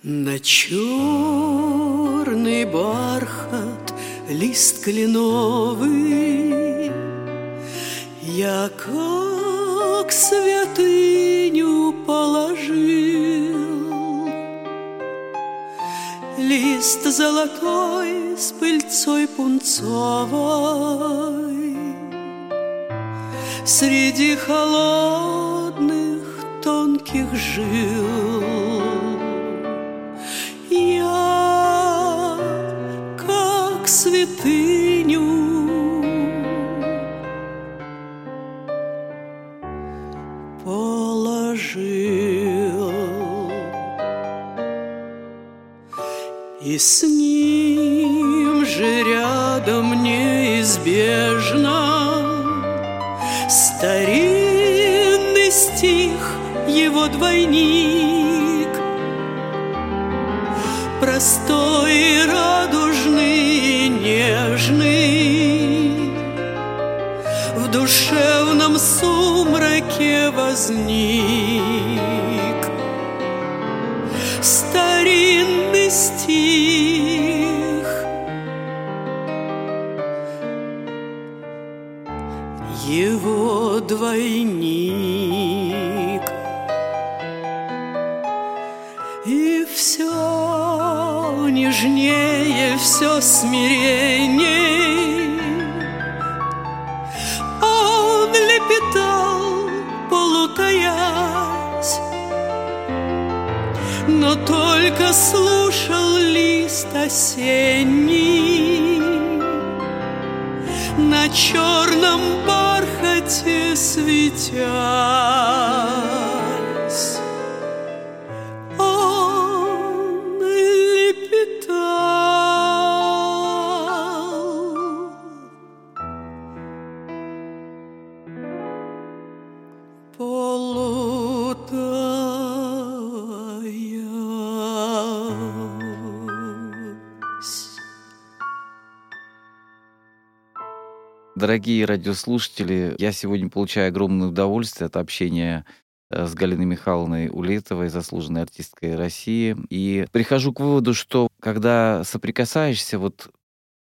На 0.08 0.38
черный 0.38 0.86
бархат 2.66 3.92
лист 4.30 4.84
кленовый. 4.84 6.52
Я 8.22 8.70
как 8.78 10.12
святыню 10.12 11.92
положил. 12.06 13.56
Лист 16.38 17.04
золотой 17.06 18.38
с 18.38 18.52
пыльцой 18.52 19.28
пунцовой. 19.28 20.36
Среди 23.66 24.36
холодных 24.36 26.22
тонких 26.62 27.34
жил 27.34 28.44
я 30.76 32.38
как 33.18 33.88
святыню 33.88 35.24
положил 40.64 41.82
и 46.62 46.78
с 46.78 47.04
ним 47.04 48.66
же 48.66 49.04
рядом 49.04 50.04
неизбежно 50.04 51.72
старинный 53.50 55.52
стих 55.52 56.12
его 56.68 57.08
двойник 57.08 58.15
простой 61.00 61.94
и 61.94 62.26
радужный 62.26 63.86
и 63.86 63.90
нежный. 63.90 65.36
В 67.56 67.68
душевном 67.72 68.78
сумраке 68.78 70.30
возник 70.30 70.66
старинный 74.42 75.90
стих. 75.90 76.36
Его 82.88 83.80
двойник 83.80 84.65
все 92.86 93.20
смиренней. 93.20 94.46
Он 97.60 98.32
лепетал, 98.32 99.68
полутаясь 100.08 101.98
Но 104.08 104.36
только 104.36 105.12
слушал 105.14 106.18
лист 106.18 106.96
осенний. 106.96 109.02
На 110.98 111.28
черном 111.30 112.46
бархате 112.46 113.76
светясь 113.76 114.56
Дорогие 141.36 141.84
радиослушатели, 141.84 142.96
я 142.98 143.12
сегодня 143.12 143.50
получаю 143.50 143.90
огромное 143.90 144.30
удовольствие 144.30 144.86
от 144.86 144.96
общения 144.96 145.66
э, 146.10 146.28
с 146.28 146.34
Галиной 146.34 146.64
Михайловной 146.64 147.28
Улетовой, 147.28 147.90
заслуженной 147.90 148.44
артисткой 148.44 148.96
России. 148.96 149.58
И 149.70 150.08
прихожу 150.14 150.54
к 150.54 150.62
выводу, 150.62 150.94
что 150.94 151.28
когда 151.42 152.06
соприкасаешься 152.06 152.98
вот 153.00 153.34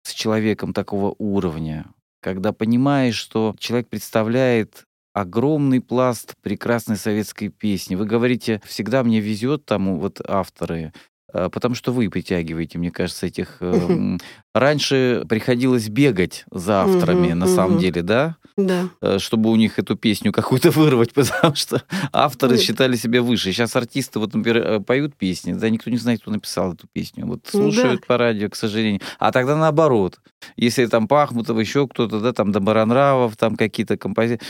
с 0.03 0.15
человеком 0.15 0.73
такого 0.73 1.15
уровня, 1.19 1.87
когда 2.23 2.53
понимаешь, 2.53 3.15
что 3.15 3.55
человек 3.61 3.89
представляет 3.89 4.85
огромный 5.13 5.81
пласт 5.81 6.35
прекрасной 6.43 6.97
советской 6.97 7.51
песни. 7.51 7.95
Вы 7.95 8.07
говорите, 8.07 8.61
всегда 8.65 9.05
мне 9.05 9.21
везет 9.21 9.65
там 9.65 10.01
вот 10.01 10.21
авторы, 10.27 10.93
э, 11.33 11.49
потому 11.53 11.77
что 11.77 11.93
вы 11.93 12.11
притягиваете, 12.11 12.79
мне 12.79 12.91
кажется, 12.91 13.27
этих 13.27 13.59
э, 13.61 14.19
раньше 14.55 15.25
приходилось 15.29 15.89
бегать 15.89 16.45
за 16.51 16.83
авторами, 16.83 17.29
Мгм, 17.29 17.39
на 17.39 17.47
самом 17.47 17.73
мгм. 17.73 17.81
деле, 17.81 18.03
да? 18.03 18.37
Да. 18.57 18.89
Э, 19.01 19.19
чтобы 19.21 19.51
у 19.51 19.57
них 19.57 19.79
эту 19.79 19.95
песню 19.97 20.33
какую-то 20.33 20.71
вырвать, 20.73 21.13
потому 21.15 21.55
что 21.55 21.83
авторы 22.13 22.55
Ой. 22.57 22.59
считали 22.61 22.97
себя 22.97 23.23
выше. 23.23 23.53
Сейчас 23.53 23.77
артисты, 23.77 24.19
вот, 24.19 24.35
например, 24.35 24.63
э, 24.67 24.81
поют 24.81 25.15
песни, 25.17 25.53
да, 25.53 25.71
никто 25.71 25.91
не 25.91 25.97
знает, 25.97 26.21
кто 26.23 26.31
написал 26.33 26.73
эту 26.75 26.89
песню. 26.93 27.27
Вот 27.27 27.49
Ну 27.53 27.71
слушают 27.71 28.07
по 28.07 28.17
радио, 28.17 28.49
к 28.49 28.57
сожалению. 28.57 29.01
А 29.19 29.31
тогда 29.31 29.57
наоборот. 29.57 30.19
Если 30.57 30.87
там 30.87 31.07
Пахмутов, 31.09 31.59
еще 31.59 31.87
кто-то, 31.87 32.21
да, 32.21 32.33
там 32.33 32.51
Добронравов, 32.53 33.37
там 33.37 33.57
какие-то 33.57 33.97
композиции, 33.97 34.45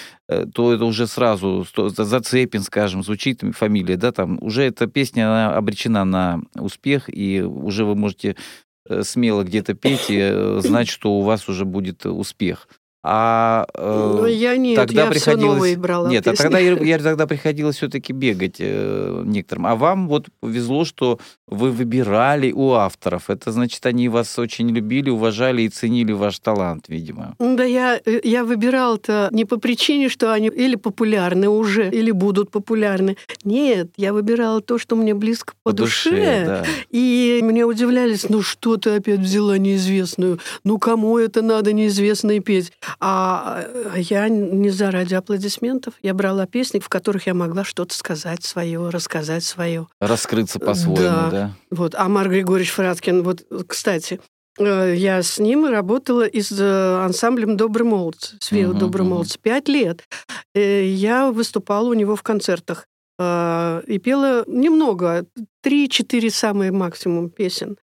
то 0.54 0.72
это 0.72 0.84
уже 0.84 1.06
сразу, 1.06 1.66
Зацепин, 1.76 2.62
скажем, 2.62 3.02
звучит 3.02 3.42
фамилия, 3.54 3.96
да, 3.96 4.12
там 4.12 4.38
уже 4.42 4.62
эта 4.64 4.86
песня, 4.86 5.28
она 5.28 5.56
обречена 5.56 6.04
на 6.04 6.40
успех, 6.54 7.04
и 7.08 7.40
уже 7.42 7.84
вы 7.84 7.94
можете 7.94 8.30
э, 8.30 8.34
смело 9.02 9.44
где-то 9.44 9.74
петь 9.74 10.10
и 10.10 10.18
э, 10.18 10.60
знать, 10.62 10.88
что 10.88 11.12
у 11.12 11.22
вас 11.22 11.48
уже 11.48 11.64
будет 11.64 12.06
успех. 12.06 12.68
А 13.04 13.66
э, 13.74 14.14
Но 14.20 14.26
я 14.26 14.56
нет, 14.56 14.76
тогда 14.76 15.04
я 15.04 15.10
все 15.10 15.20
приходилось- 15.20 15.54
новые 15.54 15.76
брала 15.76 16.08
нет, 16.10 16.26
а 16.26 16.30
песни. 16.32 16.42
тогда 16.42 16.58
я, 16.58 16.72
я 16.72 16.98
тогда 16.98 17.26
приходилось 17.28 17.76
все-таки 17.76 18.12
бегать 18.12 18.56
э, 18.58 19.22
некоторым. 19.24 19.66
А 19.68 19.76
вам 19.76 20.08
вот 20.08 20.26
повезло, 20.40 20.84
что 20.84 21.20
вы 21.46 21.70
выбирали 21.70 22.50
у 22.50 22.72
авторов. 22.72 23.30
Это 23.30 23.52
значит, 23.52 23.86
они 23.86 24.08
вас 24.08 24.36
очень 24.38 24.68
любили, 24.70 25.10
уважали 25.10 25.62
и 25.62 25.68
ценили 25.68 26.10
ваш 26.12 26.40
талант, 26.40 26.86
видимо. 26.88 27.36
Ну 27.38 27.56
Да 27.56 27.62
я, 27.64 28.00
э, 28.04 28.20
я 28.24 28.44
выбирала-то 28.44 29.28
не 29.30 29.44
по 29.44 29.58
причине, 29.58 30.08
что 30.08 30.32
они 30.32 30.48
или 30.48 30.74
популярны 30.74 31.48
уже, 31.48 31.88
или 31.90 32.10
будут 32.10 32.50
популярны. 32.50 33.16
Нет, 33.44 33.90
я 33.96 34.12
выбирала 34.12 34.60
то, 34.60 34.76
что 34.78 34.96
мне 34.96 35.14
близко 35.14 35.54
по, 35.62 35.72
душе. 35.72 36.44
да. 36.46 36.64
И 36.90 37.38
мне 37.44 37.64
удивлялись, 37.64 38.28
ну 38.28 38.42
что 38.42 38.76
ты 38.76 38.90
опять 38.96 39.20
взяла 39.20 39.56
неизвестную? 39.56 40.40
Ну 40.64 40.78
кому 40.78 41.16
это 41.16 41.42
надо 41.42 41.72
неизвестной 41.72 42.40
петь? 42.40 42.72
А 43.00 43.62
э, 43.64 43.94
я 44.00 44.28
не 44.28 44.70
заради 44.70 45.14
аплодисментов. 45.14 45.94
Я 46.02 46.14
брала 46.14 46.46
песни, 46.46 46.78
в 46.78 46.88
которых 46.88 47.26
я 47.26 47.34
могла 47.34 47.64
что-то 47.64 47.94
сказать 47.94 48.44
свое, 48.44 48.88
рассказать 48.90 49.44
свое. 49.44 49.86
Раскрыться 50.00 50.58
по-своему, 50.58 50.96
Да. 50.96 51.30
да. 51.30 51.52
Вот. 51.70 51.94
А 51.94 52.08
Марк 52.08 52.30
Григорьевич 52.30 52.72
Фраткин, 52.72 53.22
вот, 53.22 53.44
кстати, 53.66 54.20
э, 54.58 54.94
я 54.96 55.22
с 55.22 55.38
ним 55.38 55.66
работала 55.66 56.26
и 56.26 56.40
с 56.40 56.52
э, 56.52 57.04
ансамблем 57.04 57.56
«Добрый 57.56 57.86
молодцы», 57.86 58.36
с 58.40 58.50
Вио 58.50 58.70
Мгм, 58.70 58.78
«Добрый 58.78 59.06
молодцы». 59.06 59.38
Пять 59.40 59.68
лет. 59.68 60.04
Я 60.54 61.30
выступала 61.30 61.88
у 61.88 61.94
него 61.94 62.16
в 62.16 62.22
концертах 62.22 62.86
и 63.20 64.00
пела 64.02 64.44
немного, 64.46 65.26
три-четыре 65.62 66.30
самые 66.30 66.70
максимум 66.70 67.30
песен. 67.30 67.76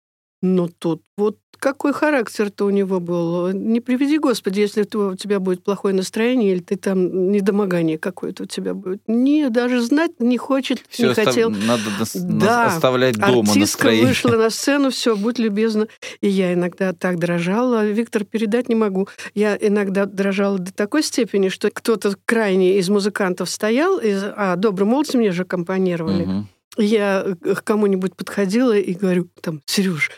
Но 0.43 0.67
тут 0.67 1.01
вот 1.17 1.37
какой 1.57 1.93
характер-то 1.93 2.65
у 2.65 2.69
него 2.69 2.99
был. 2.99 3.53
Не 3.53 3.79
приведи, 3.79 4.17
Господи, 4.19 4.59
если 4.59 4.81
у 4.97 5.15
тебя 5.15 5.39
будет 5.39 5.63
плохое 5.63 5.95
настроение 5.95 6.51
или 6.51 6.59
ты 6.59 6.75
там 6.75 7.31
недомогание 7.31 7.97
какое-то 7.97 8.43
у 8.43 8.45
тебя 8.45 8.73
будет. 8.73 9.01
Не, 9.07 9.49
даже 9.49 9.79
знать 9.81 10.11
не 10.19 10.37
хочет, 10.37 10.83
Все 10.89 11.07
не 11.07 11.13
хотел. 11.13 11.49
надо 11.49 11.83
нас- 11.97 12.13
Да. 12.15 12.65
оставлять 12.65 13.15
дома 13.15 13.39
Артистка 13.39 13.59
настроение. 13.59 14.07
вышла 14.07 14.31
на 14.35 14.49
сцену, 14.49 14.89
все, 14.89 15.15
будь 15.15 15.39
любезна. 15.39 15.87
И 16.19 16.27
я 16.27 16.51
иногда 16.53 16.91
так 16.91 17.17
дрожала. 17.17 17.85
Виктор, 17.85 18.25
передать 18.25 18.67
не 18.67 18.75
могу. 18.75 19.07
Я 19.33 19.55
иногда 19.55 20.05
дрожала 20.05 20.59
до 20.59 20.73
такой 20.73 21.01
степени, 21.01 21.47
что 21.47 21.71
кто-то 21.71 22.13
крайний 22.25 22.77
из 22.77 22.89
музыкантов 22.89 23.49
стоял, 23.49 23.99
из, 23.99 24.21
а 24.35 24.57
добрый 24.57 24.85
молодцы 24.85 25.17
мне 25.17 25.31
же 25.31 25.43
аккомпанировали. 25.43 26.25
Мгм. 26.25 26.49
Я 26.75 27.23
к 27.41 27.63
кому-нибудь 27.63 28.15
подходила 28.15 28.75
и 28.75 28.93
говорю, 28.93 29.29
там, 29.41 29.61
Сереж, 29.67 30.09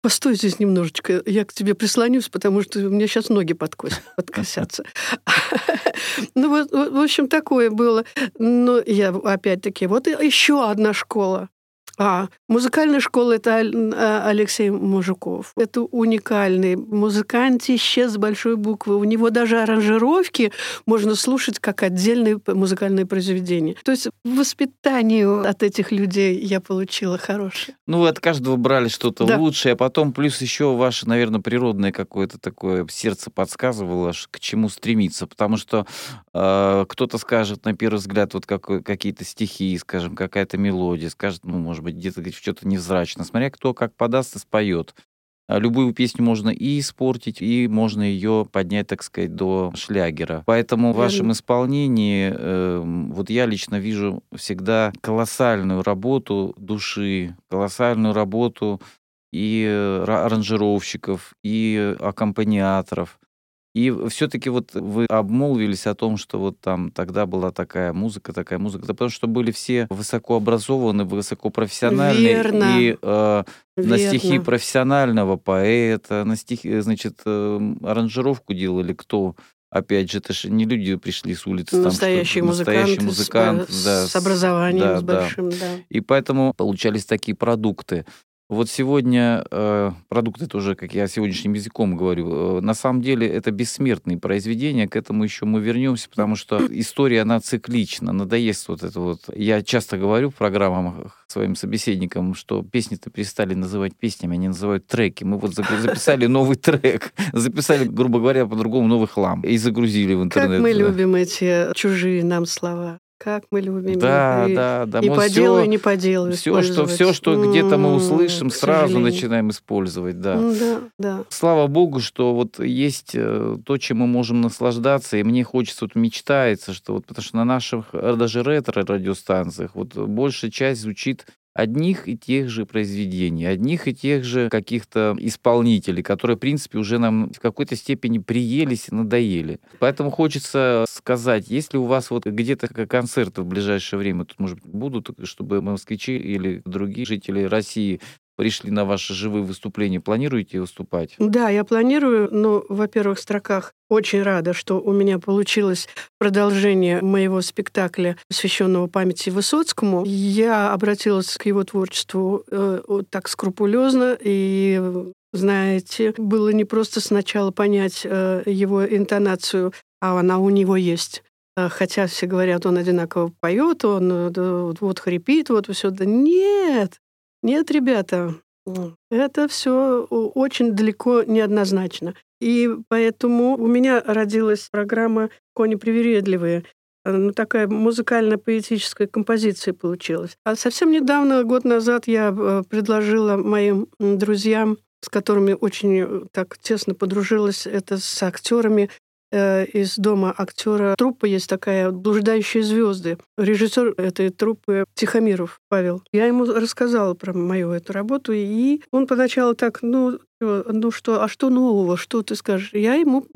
постой 0.00 0.34
здесь 0.34 0.58
немножечко, 0.58 1.22
я 1.26 1.44
к 1.44 1.52
тебе 1.52 1.74
прислонюсь, 1.74 2.28
потому 2.28 2.62
что 2.62 2.80
у 2.80 2.90
меня 2.90 3.06
сейчас 3.06 3.28
ноги 3.28 3.52
подкосят, 3.52 4.02
подкосятся. 4.16 4.84
Ну 6.34 6.48
вот, 6.48 6.70
в 6.70 7.02
общем, 7.02 7.28
такое 7.28 7.70
было. 7.70 8.04
Но 8.38 8.78
я 8.78 9.10
опять-таки, 9.10 9.86
вот 9.86 10.06
еще 10.06 10.68
одна 10.68 10.92
школа. 10.92 11.48
А, 12.02 12.28
музыкальная 12.48 13.00
школа— 13.00 13.32
это 13.34 13.60
а, 13.60 14.24
Алексей 14.26 14.70
Мужиков. 14.70 15.52
Это 15.54 15.82
уникальный 15.82 16.74
музыкантище 16.74 18.08
с 18.08 18.16
большой 18.16 18.56
буквы. 18.56 18.96
У 18.96 19.04
него 19.04 19.28
даже 19.28 19.60
аранжировки 19.60 20.50
можно 20.86 21.14
слушать 21.14 21.58
как 21.58 21.82
отдельные 21.82 22.40
музыкальные 22.46 23.04
произведения. 23.04 23.76
То 23.84 23.92
есть 23.92 24.08
воспитание 24.24 25.28
от 25.42 25.62
этих 25.62 25.92
людей 25.92 26.38
я 26.40 26.60
получила 26.60 27.18
хорошее. 27.18 27.76
Ну, 27.86 28.00
вы 28.00 28.08
от 28.08 28.18
каждого 28.18 28.56
брали 28.56 28.88
что-то 28.88 29.26
Да. 29.26 29.36
лучшее, 29.36 29.74
а 29.74 29.76
потом 29.76 30.14
плюс 30.14 30.40
еще 30.40 30.74
ваше, 30.74 31.06
наверное, 31.06 31.40
природное 31.42 31.92
какое-то 31.92 32.38
такое 32.38 32.86
сердце 32.88 33.30
подсказывало, 33.30 34.12
к 34.30 34.40
чему 34.40 34.70
стремиться. 34.70 35.26
Потому 35.26 35.58
что 35.58 35.86
э, 36.32 36.84
кто-то 36.88 37.18
скажет, 37.18 37.66
на 37.66 37.74
первый 37.74 37.96
взгляд, 37.96 38.32
вот 38.32 38.46
какой- 38.46 38.82
какие-то 38.82 39.24
стихи, 39.26 39.76
скажем, 39.76 40.16
какая-то 40.16 40.56
мелодия, 40.56 41.10
скажет, 41.10 41.40
ну, 41.44 41.58
может 41.58 41.82
быть, 41.84 41.89
где-то 41.92 42.30
что-то 42.32 42.66
невзрачно. 42.66 43.24
Смотря 43.24 43.50
кто 43.50 43.74
как 43.74 43.94
подаст 43.94 44.36
и 44.36 44.38
споет. 44.38 44.94
А 45.50 45.58
Любую 45.58 45.92
песню 45.92 46.24
можно 46.24 46.50
и 46.50 46.78
испортить, 46.78 47.42
и 47.42 47.66
можно 47.66 48.02
ее 48.02 48.46
поднять, 48.52 48.86
так 48.86 49.02
сказать, 49.02 49.34
до 49.34 49.72
шлягера. 49.74 50.44
Поэтому 50.46 50.92
в 50.92 50.96
вашем 50.96 51.32
исполнении, 51.32 52.32
эм, 52.32 53.12
вот 53.12 53.30
я 53.30 53.46
лично 53.46 53.80
вижу 53.80 54.22
всегда 54.32 54.92
колоссальную 55.00 55.82
работу 55.82 56.54
души, 56.56 57.36
колоссальную 57.48 58.14
работу 58.14 58.80
и 59.32 59.64
э, 59.68 60.04
ра- 60.04 60.24
аранжировщиков, 60.24 61.34
и 61.42 61.96
аккомпаниаторов. 61.98 63.18
И 63.74 63.94
все-таки 64.08 64.50
вот 64.50 64.74
вы 64.74 65.06
обмолвились 65.06 65.86
о 65.86 65.94
том, 65.94 66.16
что 66.16 66.38
вот 66.38 66.60
там 66.60 66.90
тогда 66.90 67.26
была 67.26 67.52
такая 67.52 67.92
музыка, 67.92 68.32
такая 68.32 68.58
музыка, 68.58 68.86
да 68.86 68.94
потому 68.94 69.10
что 69.10 69.28
были 69.28 69.52
все 69.52 69.86
высокообразованы, 69.90 71.04
высокопрофессиональные, 71.04 72.34
Верно. 72.34 72.78
и 72.78 72.96
э, 73.00 73.44
на 73.76 73.98
стихи 73.98 74.32
Верно. 74.32 74.44
профессионального 74.44 75.36
поэта, 75.36 76.24
на 76.24 76.36
стихи, 76.36 76.80
значит, 76.80 77.20
э, 77.24 77.74
аранжировку 77.82 78.54
делали 78.54 78.92
кто? 78.92 79.36
Опять 79.70 80.10
же, 80.10 80.18
это 80.18 80.32
же 80.32 80.50
не 80.50 80.64
люди 80.64 80.96
пришли 80.96 81.32
с 81.32 81.46
улицы. 81.46 81.76
там, 81.76 81.84
Настоящий 81.84 82.42
музыкант, 82.42 82.76
настоящий 82.76 83.04
музыкант, 83.04 83.70
с, 83.70 83.84
да, 83.84 84.06
с 84.08 84.16
образованием, 84.16 84.80
да, 84.80 84.98
с 84.98 85.02
да. 85.04 85.20
большим, 85.20 85.50
да. 85.50 85.56
И 85.88 86.00
поэтому 86.00 86.54
получались 86.54 87.04
такие 87.04 87.36
продукты. 87.36 88.04
Вот 88.50 88.68
сегодня 88.68 89.44
э, 89.48 89.92
продукты 90.08 90.48
тоже, 90.48 90.74
как 90.74 90.92
я 90.92 91.06
сегодняшним 91.06 91.52
языком 91.52 91.96
говорю, 91.96 92.58
э, 92.58 92.60
на 92.60 92.74
самом 92.74 93.00
деле 93.00 93.24
это 93.28 93.52
бессмертные 93.52 94.18
произведения, 94.18 94.88
к 94.88 94.96
этому 94.96 95.22
еще 95.22 95.44
мы 95.44 95.60
вернемся, 95.60 96.10
потому 96.10 96.34
что 96.34 96.60
история, 96.68 97.22
она 97.22 97.38
циклична, 97.38 98.12
надоест 98.12 98.66
вот 98.66 98.82
это 98.82 98.98
вот. 98.98 99.20
Я 99.32 99.62
часто 99.62 99.98
говорю 99.98 100.30
в 100.30 100.34
программах 100.34 101.24
своим 101.28 101.54
собеседникам, 101.54 102.34
что 102.34 102.64
песни-то 102.64 103.08
перестали 103.08 103.54
называть 103.54 103.94
песнями, 103.94 104.34
они 104.34 104.48
называют 104.48 104.84
треки. 104.88 105.22
Мы 105.22 105.38
вот 105.38 105.54
за- 105.54 105.62
записали 105.62 106.26
новый 106.26 106.56
трек, 106.56 107.12
записали, 107.32 107.84
грубо 107.84 108.18
говоря, 108.18 108.46
по-другому 108.46 108.88
новый 108.88 109.06
хлам 109.06 109.42
и 109.42 109.56
загрузили 109.58 110.14
в 110.14 110.28
Как 110.28 110.46
интернет. 110.46 110.60
мы 110.60 110.74
да. 110.74 110.80
любим 110.80 111.14
эти 111.14 111.72
чужие 111.76 112.24
нам 112.24 112.46
слова. 112.46 112.98
Как 113.22 113.44
мы 113.50 113.60
любим 113.60 113.98
Да. 113.98 114.46
И- 114.48 114.54
да, 114.54 114.86
да. 114.86 115.00
И 115.00 115.10
мы 115.10 115.16
по 115.16 115.20
всё- 115.22 115.34
делу, 115.34 115.60
и 115.62 115.68
не 115.68 115.76
по 115.76 115.94
делу 115.94 116.30
все, 116.32 116.62
что, 116.62 116.86
все, 116.86 117.12
что 117.12 117.36
где-то 117.50 117.76
мы 117.76 117.94
услышим, 117.94 118.48
сразу 118.48 118.86
сожалению. 118.94 119.12
начинаем 119.12 119.50
использовать, 119.50 120.20
да. 120.20 120.36
М, 120.36 120.54
Да, 120.58 120.80
да. 120.98 121.24
Слава 121.28 121.66
богу, 121.66 122.00
что 122.00 122.34
вот 122.34 122.58
есть 122.60 123.10
э, 123.14 123.58
то, 123.66 123.76
чем 123.76 123.98
мы 123.98 124.06
можем 124.06 124.40
наслаждаться, 124.40 125.18
и 125.18 125.22
мне 125.22 125.44
хочется, 125.44 125.84
вот 125.84 125.94
мечтается, 125.96 126.72
что 126.72 126.94
вот, 126.94 127.04
потому 127.06 127.22
что 127.22 127.36
на 127.36 127.44
наших 127.44 127.90
э, 127.92 128.14
даже 128.18 128.42
ретро-радиостанциях 128.42 129.72
вот 129.74 129.94
большая 129.96 130.50
часть 130.50 130.80
звучит 130.80 131.26
одних 131.54 132.08
и 132.08 132.16
тех 132.16 132.48
же 132.48 132.66
произведений, 132.66 133.44
одних 133.44 133.88
и 133.88 133.94
тех 133.94 134.24
же 134.24 134.48
каких-то 134.48 135.16
исполнителей, 135.18 136.02
которые, 136.02 136.36
в 136.36 136.40
принципе, 136.40 136.78
уже 136.78 136.98
нам 136.98 137.32
в 137.32 137.40
какой-то 137.40 137.76
степени 137.76 138.18
приелись 138.18 138.88
и 138.88 138.94
надоели. 138.94 139.60
Поэтому 139.78 140.10
хочется 140.10 140.84
сказать, 140.88 141.48
если 141.48 141.76
у 141.76 141.84
вас 141.84 142.10
вот 142.10 142.26
где-то 142.26 142.68
концерты 142.86 143.42
в 143.42 143.46
ближайшее 143.46 143.98
время, 143.98 144.24
тут, 144.24 144.38
может 144.38 144.60
быть, 144.60 144.72
будут, 144.72 145.10
чтобы 145.24 145.60
москвичи 145.60 146.16
или 146.16 146.62
другие 146.64 147.06
жители 147.06 147.42
России 147.42 148.00
пришли 148.40 148.70
на 148.70 148.86
ваши 148.86 149.12
живые 149.12 149.44
выступления, 149.44 150.00
планируете 150.00 150.60
выступать? 150.60 151.14
Да, 151.18 151.50
я 151.50 151.62
планирую, 151.62 152.34
но, 152.34 152.64
во-первых, 152.70 153.18
в 153.18 153.20
строках 153.20 153.74
очень 153.90 154.22
рада, 154.22 154.54
что 154.54 154.80
у 154.80 154.94
меня 154.94 155.18
получилось 155.18 155.90
продолжение 156.18 157.02
моего 157.02 157.42
спектакля, 157.42 158.16
посвященного 158.28 158.86
памяти 158.86 159.28
Высоцкому. 159.28 160.04
Я 160.06 160.72
обратилась 160.72 161.36
к 161.36 161.44
его 161.44 161.64
творчеству 161.64 162.42
э, 162.50 162.80
так 163.10 163.28
скрупулезно 163.28 164.16
и 164.18 164.80
знаете, 165.34 166.14
было 166.16 166.48
не 166.48 166.64
просто 166.64 167.02
сначала 167.02 167.50
понять 167.50 168.00
э, 168.04 168.42
его 168.46 168.86
интонацию, 168.86 169.74
а 170.00 170.18
она 170.18 170.38
у 170.38 170.48
него 170.48 170.76
есть. 170.76 171.22
Э, 171.58 171.68
Хотя 171.68 172.06
все 172.06 172.26
говорят, 172.26 172.64
он 172.64 172.78
одинаково 172.78 173.32
поет, 173.40 173.84
он 173.84 174.10
э, 174.10 174.30
да, 174.30 174.72
вот 174.80 174.98
хрипит, 174.98 175.50
вот 175.50 175.68
все. 175.68 175.90
Да 175.90 176.06
нет, 176.06 176.98
нет, 177.42 177.70
ребята, 177.70 178.34
Это 179.10 179.48
все 179.48 180.04
очень 180.04 180.72
далеко 180.72 181.22
неоднозначно. 181.22 182.14
И 182.40 182.70
поэтому 182.88 183.56
у 183.56 183.66
меня 183.66 184.02
родилась 184.04 184.68
программа 184.70 185.30
«Кони 185.54 185.74
привередливые», 185.74 186.64
ну, 187.04 187.32
такая 187.32 187.66
музыкально-поэтическая 187.66 189.06
композиция 189.06 189.72
получилась. 189.72 190.36
А 190.44 190.54
совсем 190.54 190.90
недавно, 190.90 191.42
год 191.44 191.64
назад, 191.64 192.06
я 192.06 192.34
э, 192.36 192.62
предложила 192.68 193.38
моим 193.38 193.88
друзьям, 193.98 194.76
с 195.00 195.08
которыми 195.08 195.56
очень 195.58 195.98
э, 195.98 196.20
так 196.30 196.58
тесно 196.58 196.94
подружилась, 196.94 197.66
это 197.66 197.96
с 197.96 198.22
актерами 198.22 198.90
из 199.32 199.96
дома 199.96 200.34
актера. 200.36 200.94
Труппа 200.96 201.26
есть 201.26 201.48
такая 201.48 201.90
«Блуждающие 201.90 202.62
звезды». 202.62 203.18
Режиссер 203.38 203.94
этой 203.96 204.30
труппы 204.30 204.84
Тихомиров 204.94 205.60
Павел. 205.68 206.02
Я 206.12 206.26
ему 206.26 206.44
рассказала 206.46 207.14
про 207.14 207.32
мою 207.32 207.70
эту 207.70 207.92
работу, 207.92 208.32
и 208.34 208.80
он 208.90 209.06
поначалу 209.06 209.54
так, 209.54 209.82
ну, 209.82 210.18
ну 210.40 210.90
что, 210.90 211.22
а 211.22 211.28
что 211.28 211.50
нового, 211.50 211.96
что 211.96 212.22
ты 212.22 212.34
скажешь? 212.34 212.70
Я 212.72 212.94
ему 212.94 213.26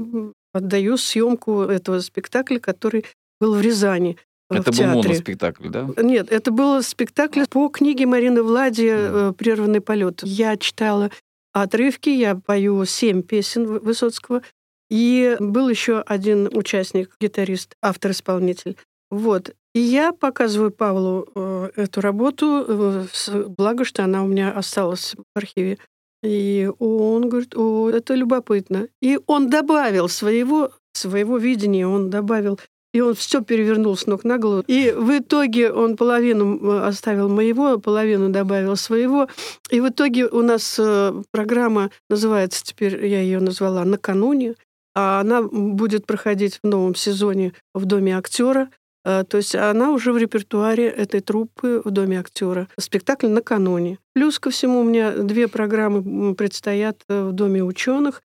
отдаю 0.52 0.96
съемку 0.96 1.62
этого 1.62 2.00
спектакля, 2.00 2.58
который 2.58 3.04
был 3.40 3.54
в 3.54 3.60
Рязани. 3.60 4.16
Э, 4.50 4.56
это 4.56 4.62
в 4.62 4.66
был 4.66 4.72
театре. 4.74 5.02
моноспектакль, 5.02 5.68
да? 5.68 5.88
Нет, 5.98 6.30
это 6.30 6.50
был 6.50 6.82
спектакль 6.82 7.44
по 7.50 7.68
книге 7.68 8.06
Марины 8.06 8.42
Влади 8.42 8.86
mm. 8.86 9.32
«Прерванный 9.34 9.80
полет». 9.80 10.20
Я 10.22 10.56
читала 10.56 11.10
отрывки, 11.52 12.08
я 12.08 12.34
пою 12.34 12.84
семь 12.84 13.22
песен 13.22 13.66
Высоцкого, 13.66 14.42
и 14.90 15.36
был 15.40 15.68
еще 15.68 16.00
один 16.00 16.48
участник, 16.52 17.14
гитарист, 17.20 17.74
автор-исполнитель. 17.82 18.76
Вот. 19.10 19.54
И 19.74 19.80
я 19.80 20.12
показываю 20.12 20.70
Павлу 20.70 21.26
э, 21.34 21.70
эту 21.76 22.00
работу, 22.00 22.64
э, 22.66 23.06
благо, 23.56 23.84
что 23.84 24.04
она 24.04 24.22
у 24.22 24.26
меня 24.26 24.52
осталась 24.52 25.14
в 25.14 25.38
архиве. 25.38 25.78
И 26.22 26.70
он 26.78 27.28
говорит, 27.28 27.54
о, 27.56 27.90
это 27.90 28.14
любопытно. 28.14 28.88
И 29.02 29.18
он 29.26 29.50
добавил 29.50 30.08
своего, 30.08 30.70
своего 30.92 31.38
видения, 31.38 31.86
он 31.86 32.08
добавил 32.08 32.58
и 32.94 33.00
он 33.00 33.14
все 33.14 33.42
перевернул 33.42 33.96
с 33.96 34.06
ног 34.06 34.22
на 34.22 34.38
голову. 34.38 34.62
И 34.68 34.94
в 34.96 35.18
итоге 35.18 35.72
он 35.72 35.96
половину 35.96 36.58
э, 36.62 36.86
оставил 36.86 37.28
моего, 37.28 37.78
половину 37.78 38.28
добавил 38.28 38.76
своего. 38.76 39.28
И 39.70 39.80
в 39.80 39.88
итоге 39.88 40.26
у 40.26 40.42
нас 40.42 40.76
э, 40.78 41.22
программа 41.32 41.90
называется, 42.08 42.64
теперь 42.64 43.04
я 43.04 43.20
ее 43.20 43.40
назвала 43.40 43.84
«Накануне», 43.84 44.54
а 44.94 45.20
она 45.20 45.42
будет 45.42 46.06
проходить 46.06 46.60
в 46.62 46.66
новом 46.66 46.94
сезоне 46.94 47.52
в 47.74 47.84
Доме 47.84 48.16
актера. 48.16 48.70
Э, 49.04 49.24
то 49.28 49.36
есть 49.36 49.54
она 49.54 49.90
уже 49.90 50.12
в 50.12 50.18
репертуаре 50.18 50.88
этой 50.88 51.20
труппы 51.20 51.82
в 51.84 51.90
Доме 51.90 52.20
актера. 52.20 52.68
Спектакль 52.78 53.28
накануне. 53.28 53.98
Плюс 54.14 54.38
ко 54.38 54.50
всему 54.50 54.80
у 54.80 54.84
меня 54.84 55.12
две 55.12 55.48
программы 55.48 56.34
предстоят 56.34 57.02
в 57.08 57.32
Доме 57.32 57.62
ученых. 57.62 58.22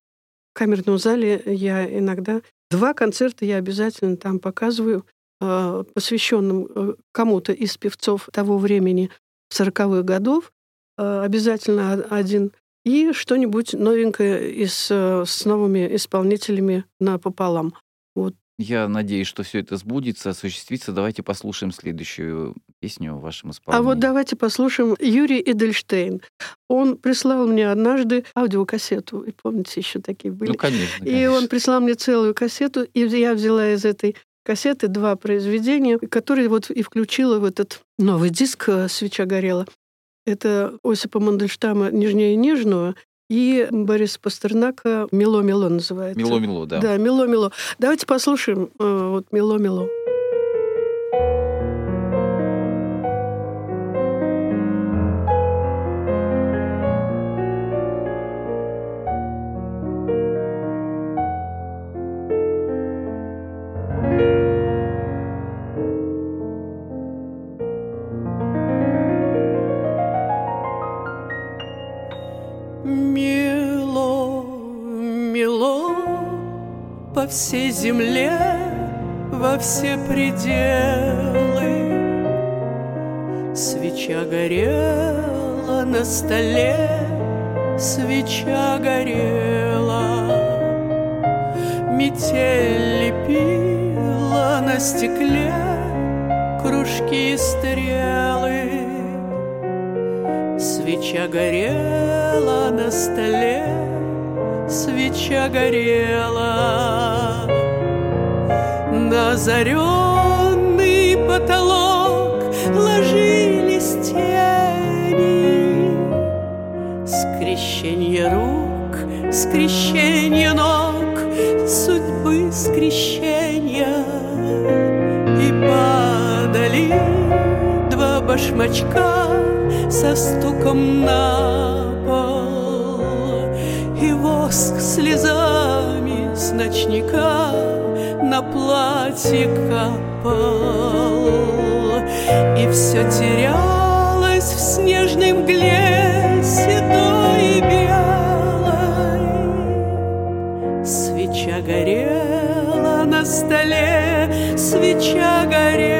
В 0.52 0.58
камерном 0.58 0.98
зале 0.98 1.42
я 1.46 1.86
иногда 1.86 2.40
Два 2.70 2.94
концерта 2.94 3.44
я 3.44 3.56
обязательно 3.56 4.16
там 4.16 4.38
показываю, 4.38 5.04
а, 5.40 5.82
посвященным 5.82 6.68
э, 6.72 6.94
кому-то 7.12 7.52
из 7.52 7.76
певцов 7.76 8.28
того 8.32 8.58
времени, 8.58 9.10
40-х 9.52 10.02
годов. 10.02 10.52
А, 10.96 11.24
обязательно 11.24 11.94
один. 12.10 12.52
И 12.84 13.12
что-нибудь 13.12 13.74
новенькое 13.74 14.52
из, 14.52 14.88
э, 14.90 15.24
с 15.26 15.44
новыми 15.44 15.94
исполнителями 15.94 16.84
напополам. 16.98 17.74
Вот 18.14 18.34
я 18.62 18.88
надеюсь, 18.88 19.26
что 19.26 19.42
все 19.42 19.60
это 19.60 19.78
сбудется, 19.78 20.30
осуществится. 20.30 20.92
Давайте 20.92 21.22
послушаем 21.22 21.72
следующую 21.72 22.54
песню 22.78 23.14
в 23.14 23.22
вашем 23.22 23.52
исполнении. 23.52 23.80
А 23.80 23.82
вот 23.82 23.98
давайте 23.98 24.36
послушаем 24.36 24.96
Юрий 25.00 25.40
Эдельштейн. 25.40 26.20
Он 26.68 26.98
прислал 26.98 27.46
мне 27.46 27.70
однажды 27.70 28.26
аудиокассету. 28.36 29.22
И 29.22 29.32
помните, 29.32 29.80
еще 29.80 30.00
такие 30.00 30.30
были. 30.30 30.50
Ну, 30.50 30.56
конечно. 30.56 30.98
конечно. 30.98 31.18
И 31.18 31.26
он 31.26 31.48
прислал 31.48 31.80
мне 31.80 31.94
целую 31.94 32.34
кассету, 32.34 32.82
и 32.82 33.00
я 33.00 33.32
взяла 33.32 33.70
из 33.70 33.86
этой 33.86 34.14
кассеты 34.44 34.88
два 34.88 35.16
произведения, 35.16 35.98
которые 35.98 36.50
вот 36.50 36.70
и 36.70 36.82
включила 36.82 37.38
в 37.38 37.44
этот 37.44 37.80
новый 37.98 38.28
диск 38.28 38.68
э, 38.68 38.88
«Свеча 38.88 39.24
горела». 39.24 39.66
Это 40.30 40.78
Осипа 40.82 41.20
Мандельштама 41.20 41.90
«Нежнее 41.90 42.36
нежного», 42.36 42.94
и 43.28 43.68
Борис 43.70 44.18
Пастернака 44.18 45.06
«Мило-мило» 45.12 45.68
называется. 45.68 46.18
«Мило-мило», 46.20 46.66
да. 46.66 46.80
Да, 46.80 46.96
«Мило-мило». 46.96 47.52
Давайте 47.78 48.06
послушаем 48.06 48.70
э, 48.78 49.08
вот 49.10 49.26
«Мило-мило». 49.30 49.88
Всей 77.30 77.70
земле, 77.70 78.32
во 79.30 79.56
все 79.58 79.96
пределы. 80.08 81.70
Свеча 83.54 84.24
горела 84.24 85.84
на 85.84 86.04
столе, 86.04 86.76
свеча 87.78 88.78
горела. 88.78 90.00
Метель 91.92 93.04
лепила 93.04 94.60
на 94.60 94.80
стекле 94.80 95.52
кружки 96.62 97.34
и 97.34 97.36
стрелы. 97.36 98.88
Свеча 100.58 101.28
горела 101.28 102.70
на 102.70 102.90
столе, 102.90 103.64
свеча 104.68 105.48
горела 105.48 107.19
озаренный 109.32 111.16
потолок 111.28 112.42
ложились 112.74 113.96
тени. 114.08 115.96
Скрещение 117.06 118.28
рук, 118.28 119.32
скрещение 119.32 120.52
ног 120.52 121.18
Судьбы 121.68 122.50
скрещения. 122.52 124.04
И 125.40 125.52
падали 125.68 126.92
два 127.90 128.20
башмачка 128.20 129.28
Со 129.88 130.16
стуком 130.16 131.02
на 131.02 131.90
и 134.02 134.12
воск 134.12 134.80
слезами 134.80 136.34
с 136.34 136.52
ночника 136.52 137.79
на 138.30 138.42
платье 138.42 139.48
капал, 139.68 141.26
и 142.56 142.70
все 142.70 143.02
терялось 143.10 144.52
в 144.52 144.60
снежной 144.60 145.32
мгле 145.32 146.40
седой 146.44 147.42
и 147.42 147.60
белой. 147.60 147.96
Свеча 150.86 151.60
горела 151.60 153.04
на 153.04 153.24
столе, 153.24 154.30
свеча 154.56 155.44
горела, 155.46 155.99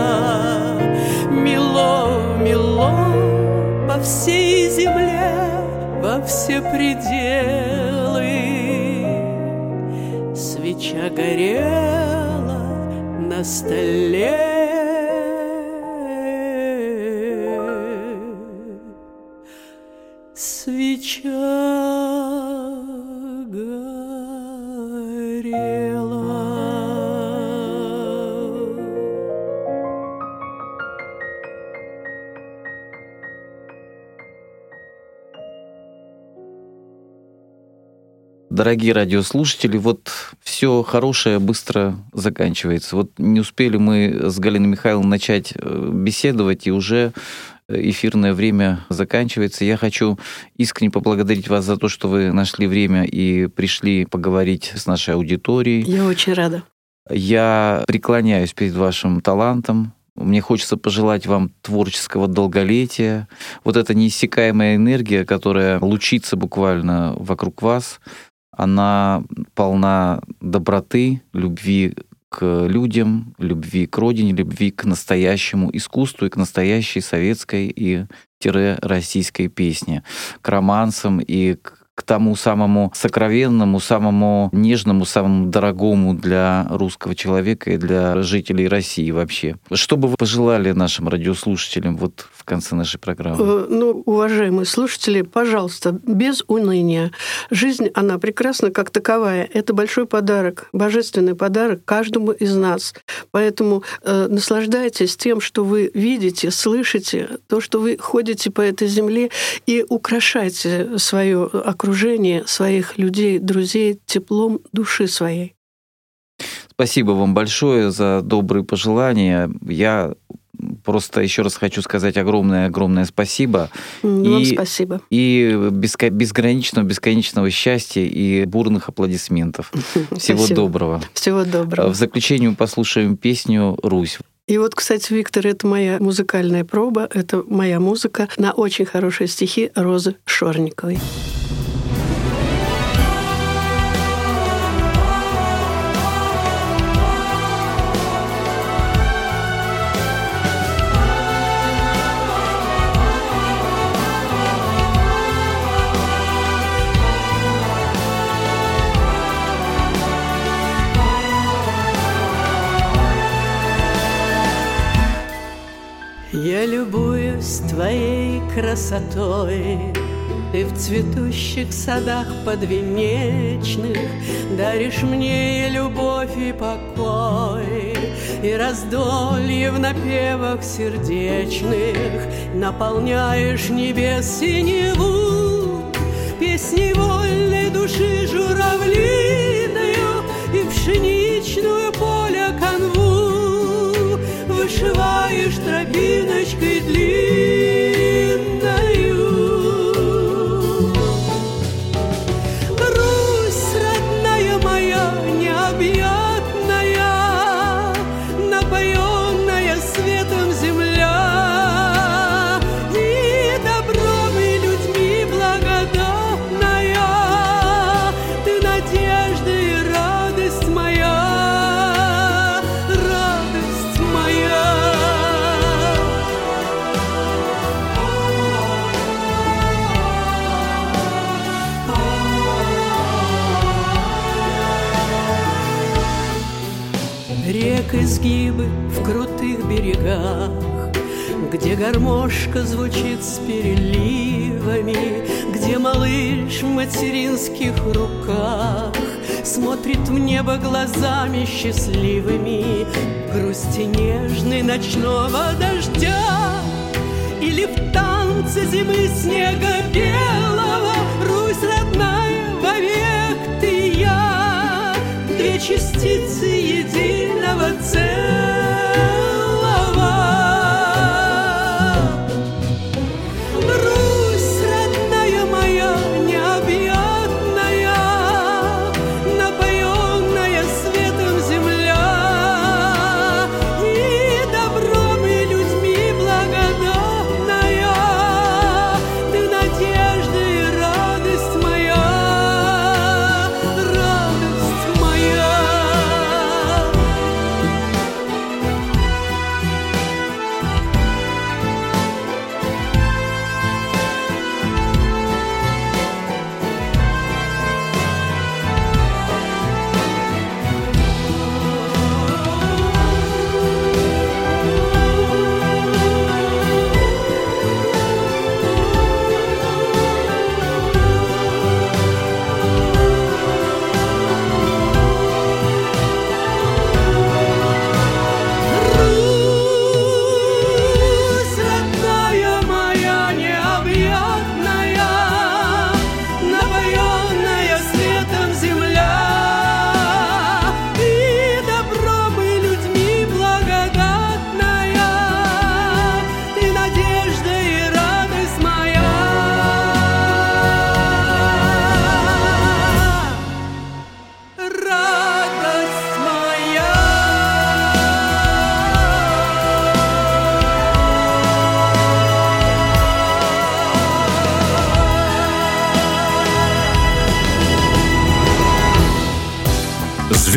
Мело, 1.30 2.08
мело 2.38 2.92
по 3.88 3.98
всей 4.02 4.68
земле, 4.68 5.09
все 6.30 6.60
пределы. 6.60 8.30
Свеча 10.36 11.10
горела 11.10 12.62
на 13.18 13.42
столе 13.42 14.49
Дорогие 38.60 38.92
радиослушатели, 38.92 39.78
вот 39.78 40.10
все 40.42 40.82
хорошее 40.82 41.38
быстро 41.38 41.96
заканчивается. 42.12 42.94
Вот 42.94 43.10
не 43.16 43.40
успели 43.40 43.78
мы 43.78 44.30
с 44.30 44.38
Галиной 44.38 44.68
Михайловной 44.68 45.08
начать 45.08 45.54
э, 45.56 45.90
беседовать, 45.90 46.66
и 46.66 46.70
уже 46.70 47.14
эфирное 47.70 48.34
время 48.34 48.84
заканчивается. 48.90 49.64
Я 49.64 49.78
хочу 49.78 50.18
искренне 50.58 50.90
поблагодарить 50.90 51.48
вас 51.48 51.64
за 51.64 51.78
то, 51.78 51.88
что 51.88 52.08
вы 52.08 52.32
нашли 52.32 52.66
время 52.66 53.04
и 53.04 53.46
пришли 53.46 54.04
поговорить 54.04 54.74
с 54.76 54.84
нашей 54.84 55.14
аудиторией. 55.14 55.80
Я 55.80 56.04
очень 56.04 56.34
рада. 56.34 56.62
Я 57.08 57.82
преклоняюсь 57.86 58.52
перед 58.52 58.74
вашим 58.74 59.22
талантом, 59.22 59.94
мне 60.20 60.42
хочется 60.42 60.76
пожелать 60.76 61.26
вам 61.26 61.50
творческого 61.62 62.28
долголетия. 62.28 63.26
Вот 63.64 63.76
эта 63.76 63.94
неиссякаемая 63.94 64.76
энергия, 64.76 65.24
которая 65.24 65.80
лучится 65.80 66.36
буквально 66.36 67.14
вокруг 67.16 67.62
вас, 67.62 68.00
она 68.62 69.24
полна 69.54 70.20
доброты, 70.40 71.22
любви 71.32 71.94
к 72.28 72.66
людям, 72.66 73.34
любви 73.38 73.86
к 73.86 73.96
родине, 73.96 74.32
любви 74.32 74.70
к 74.70 74.84
настоящему 74.84 75.70
искусству 75.72 76.26
и 76.26 76.28
к 76.28 76.36
настоящей 76.36 77.00
советской 77.00 77.72
и 77.74 78.04
российской 78.82 79.48
песне, 79.48 80.02
к 80.42 80.48
романсам 80.48 81.20
и 81.20 81.54
к 81.54 81.79
к 82.00 82.02
тому 82.02 82.34
самому 82.34 82.90
сокровенному, 82.94 83.78
самому 83.78 84.48
нежному, 84.52 85.04
самому 85.04 85.50
дорогому 85.50 86.14
для 86.14 86.66
русского 86.70 87.14
человека 87.14 87.72
и 87.72 87.76
для 87.76 88.22
жителей 88.22 88.68
России 88.68 89.10
вообще. 89.10 89.56
Что 89.70 89.98
бы 89.98 90.08
вы 90.08 90.16
пожелали 90.16 90.72
нашим 90.72 91.08
радиослушателям 91.08 91.98
вот 91.98 92.26
в 92.32 92.44
конце 92.44 92.74
нашей 92.74 92.98
программы? 92.98 93.36
Э, 93.38 93.66
ну, 93.68 94.02
уважаемые 94.06 94.64
слушатели, 94.64 95.20
пожалуйста, 95.20 96.00
без 96.06 96.42
уныния. 96.46 97.10
Жизнь, 97.50 97.90
она 97.92 98.18
прекрасна 98.18 98.70
как 98.70 98.88
таковая. 98.88 99.46
Это 99.52 99.74
большой 99.74 100.06
подарок, 100.06 100.70
божественный 100.72 101.34
подарок 101.34 101.84
каждому 101.84 102.32
из 102.32 102.56
нас. 102.56 102.94
Поэтому 103.30 103.82
э, 104.02 104.26
наслаждайтесь 104.26 105.18
тем, 105.18 105.42
что 105.42 105.64
вы 105.64 105.90
видите, 105.92 106.50
слышите, 106.50 107.28
то, 107.46 107.60
что 107.60 107.78
вы 107.78 107.98
ходите 108.00 108.50
по 108.50 108.62
этой 108.62 108.88
земле, 108.88 109.28
и 109.66 109.84
украшайте 109.86 110.96
свое 110.96 111.44
окружение 111.44 111.89
окружение 111.90 112.46
своих 112.46 112.98
людей, 112.98 113.40
друзей 113.40 113.98
теплом 114.06 114.60
души 114.72 115.08
своей. 115.08 115.56
Спасибо 116.70 117.10
вам 117.10 117.34
большое 117.34 117.90
за 117.90 118.20
добрые 118.22 118.62
пожелания. 118.62 119.50
Я 119.66 120.14
просто 120.84 121.20
еще 121.20 121.42
раз 121.42 121.56
хочу 121.56 121.82
сказать 121.82 122.16
огромное-огромное 122.16 123.06
спасибо. 123.06 123.70
Вам 124.02 124.38
и, 124.38 124.44
спасибо. 124.44 125.00
И 125.10 125.68
безграничного, 125.72 126.86
бесконечного 126.86 127.50
счастья 127.50 128.02
и 128.02 128.44
бурных 128.44 128.88
аплодисментов. 128.88 129.72
Всего 130.16 130.38
спасибо. 130.38 130.54
доброго. 130.54 131.02
Всего 131.12 131.44
доброго. 131.44 131.88
В 131.88 131.96
заключение 131.96 132.50
мы 132.50 132.56
послушаем 132.56 133.16
песню 133.16 133.76
«Русь». 133.82 134.18
И 134.50 134.58
вот, 134.58 134.74
кстати, 134.74 135.12
Виктор, 135.12 135.46
это 135.46 135.64
моя 135.64 135.98
музыкальная 136.00 136.64
проба, 136.64 137.08
это 137.14 137.44
моя 137.46 137.78
музыка 137.78 138.28
на 138.36 138.50
очень 138.50 138.84
хорошие 138.84 139.28
стихи 139.28 139.70
Розы 139.76 140.16
Шорниковой. 140.24 140.98
Красотой, 168.60 169.78
Ты 170.52 170.64
в 170.64 170.76
цветущих 170.76 171.72
садах 171.72 172.26
подвенечных 172.44 173.96
Даришь 174.58 175.02
мне 175.02 175.66
и 175.66 175.70
любовь, 175.70 176.36
и 176.36 176.52
покой, 176.52 177.96
И 178.42 178.52
раздолье 178.52 179.70
в 179.70 179.78
напевах 179.78 180.62
сердечных. 180.62 182.26
Наполняешь 182.54 183.70
небес 183.70 184.42
и 184.42 184.62
неву 184.62 185.90
Песней 186.38 186.92
вольной 186.92 187.70
души 187.70 188.26
журавлиную 188.26 190.24
И 190.52 190.68
пшеничную 190.68 191.92
поле 191.92 192.48
канву 192.60 194.18
Вышиваешь 194.48 195.56
тропиночкой 195.64 196.80
длинной 196.80 197.99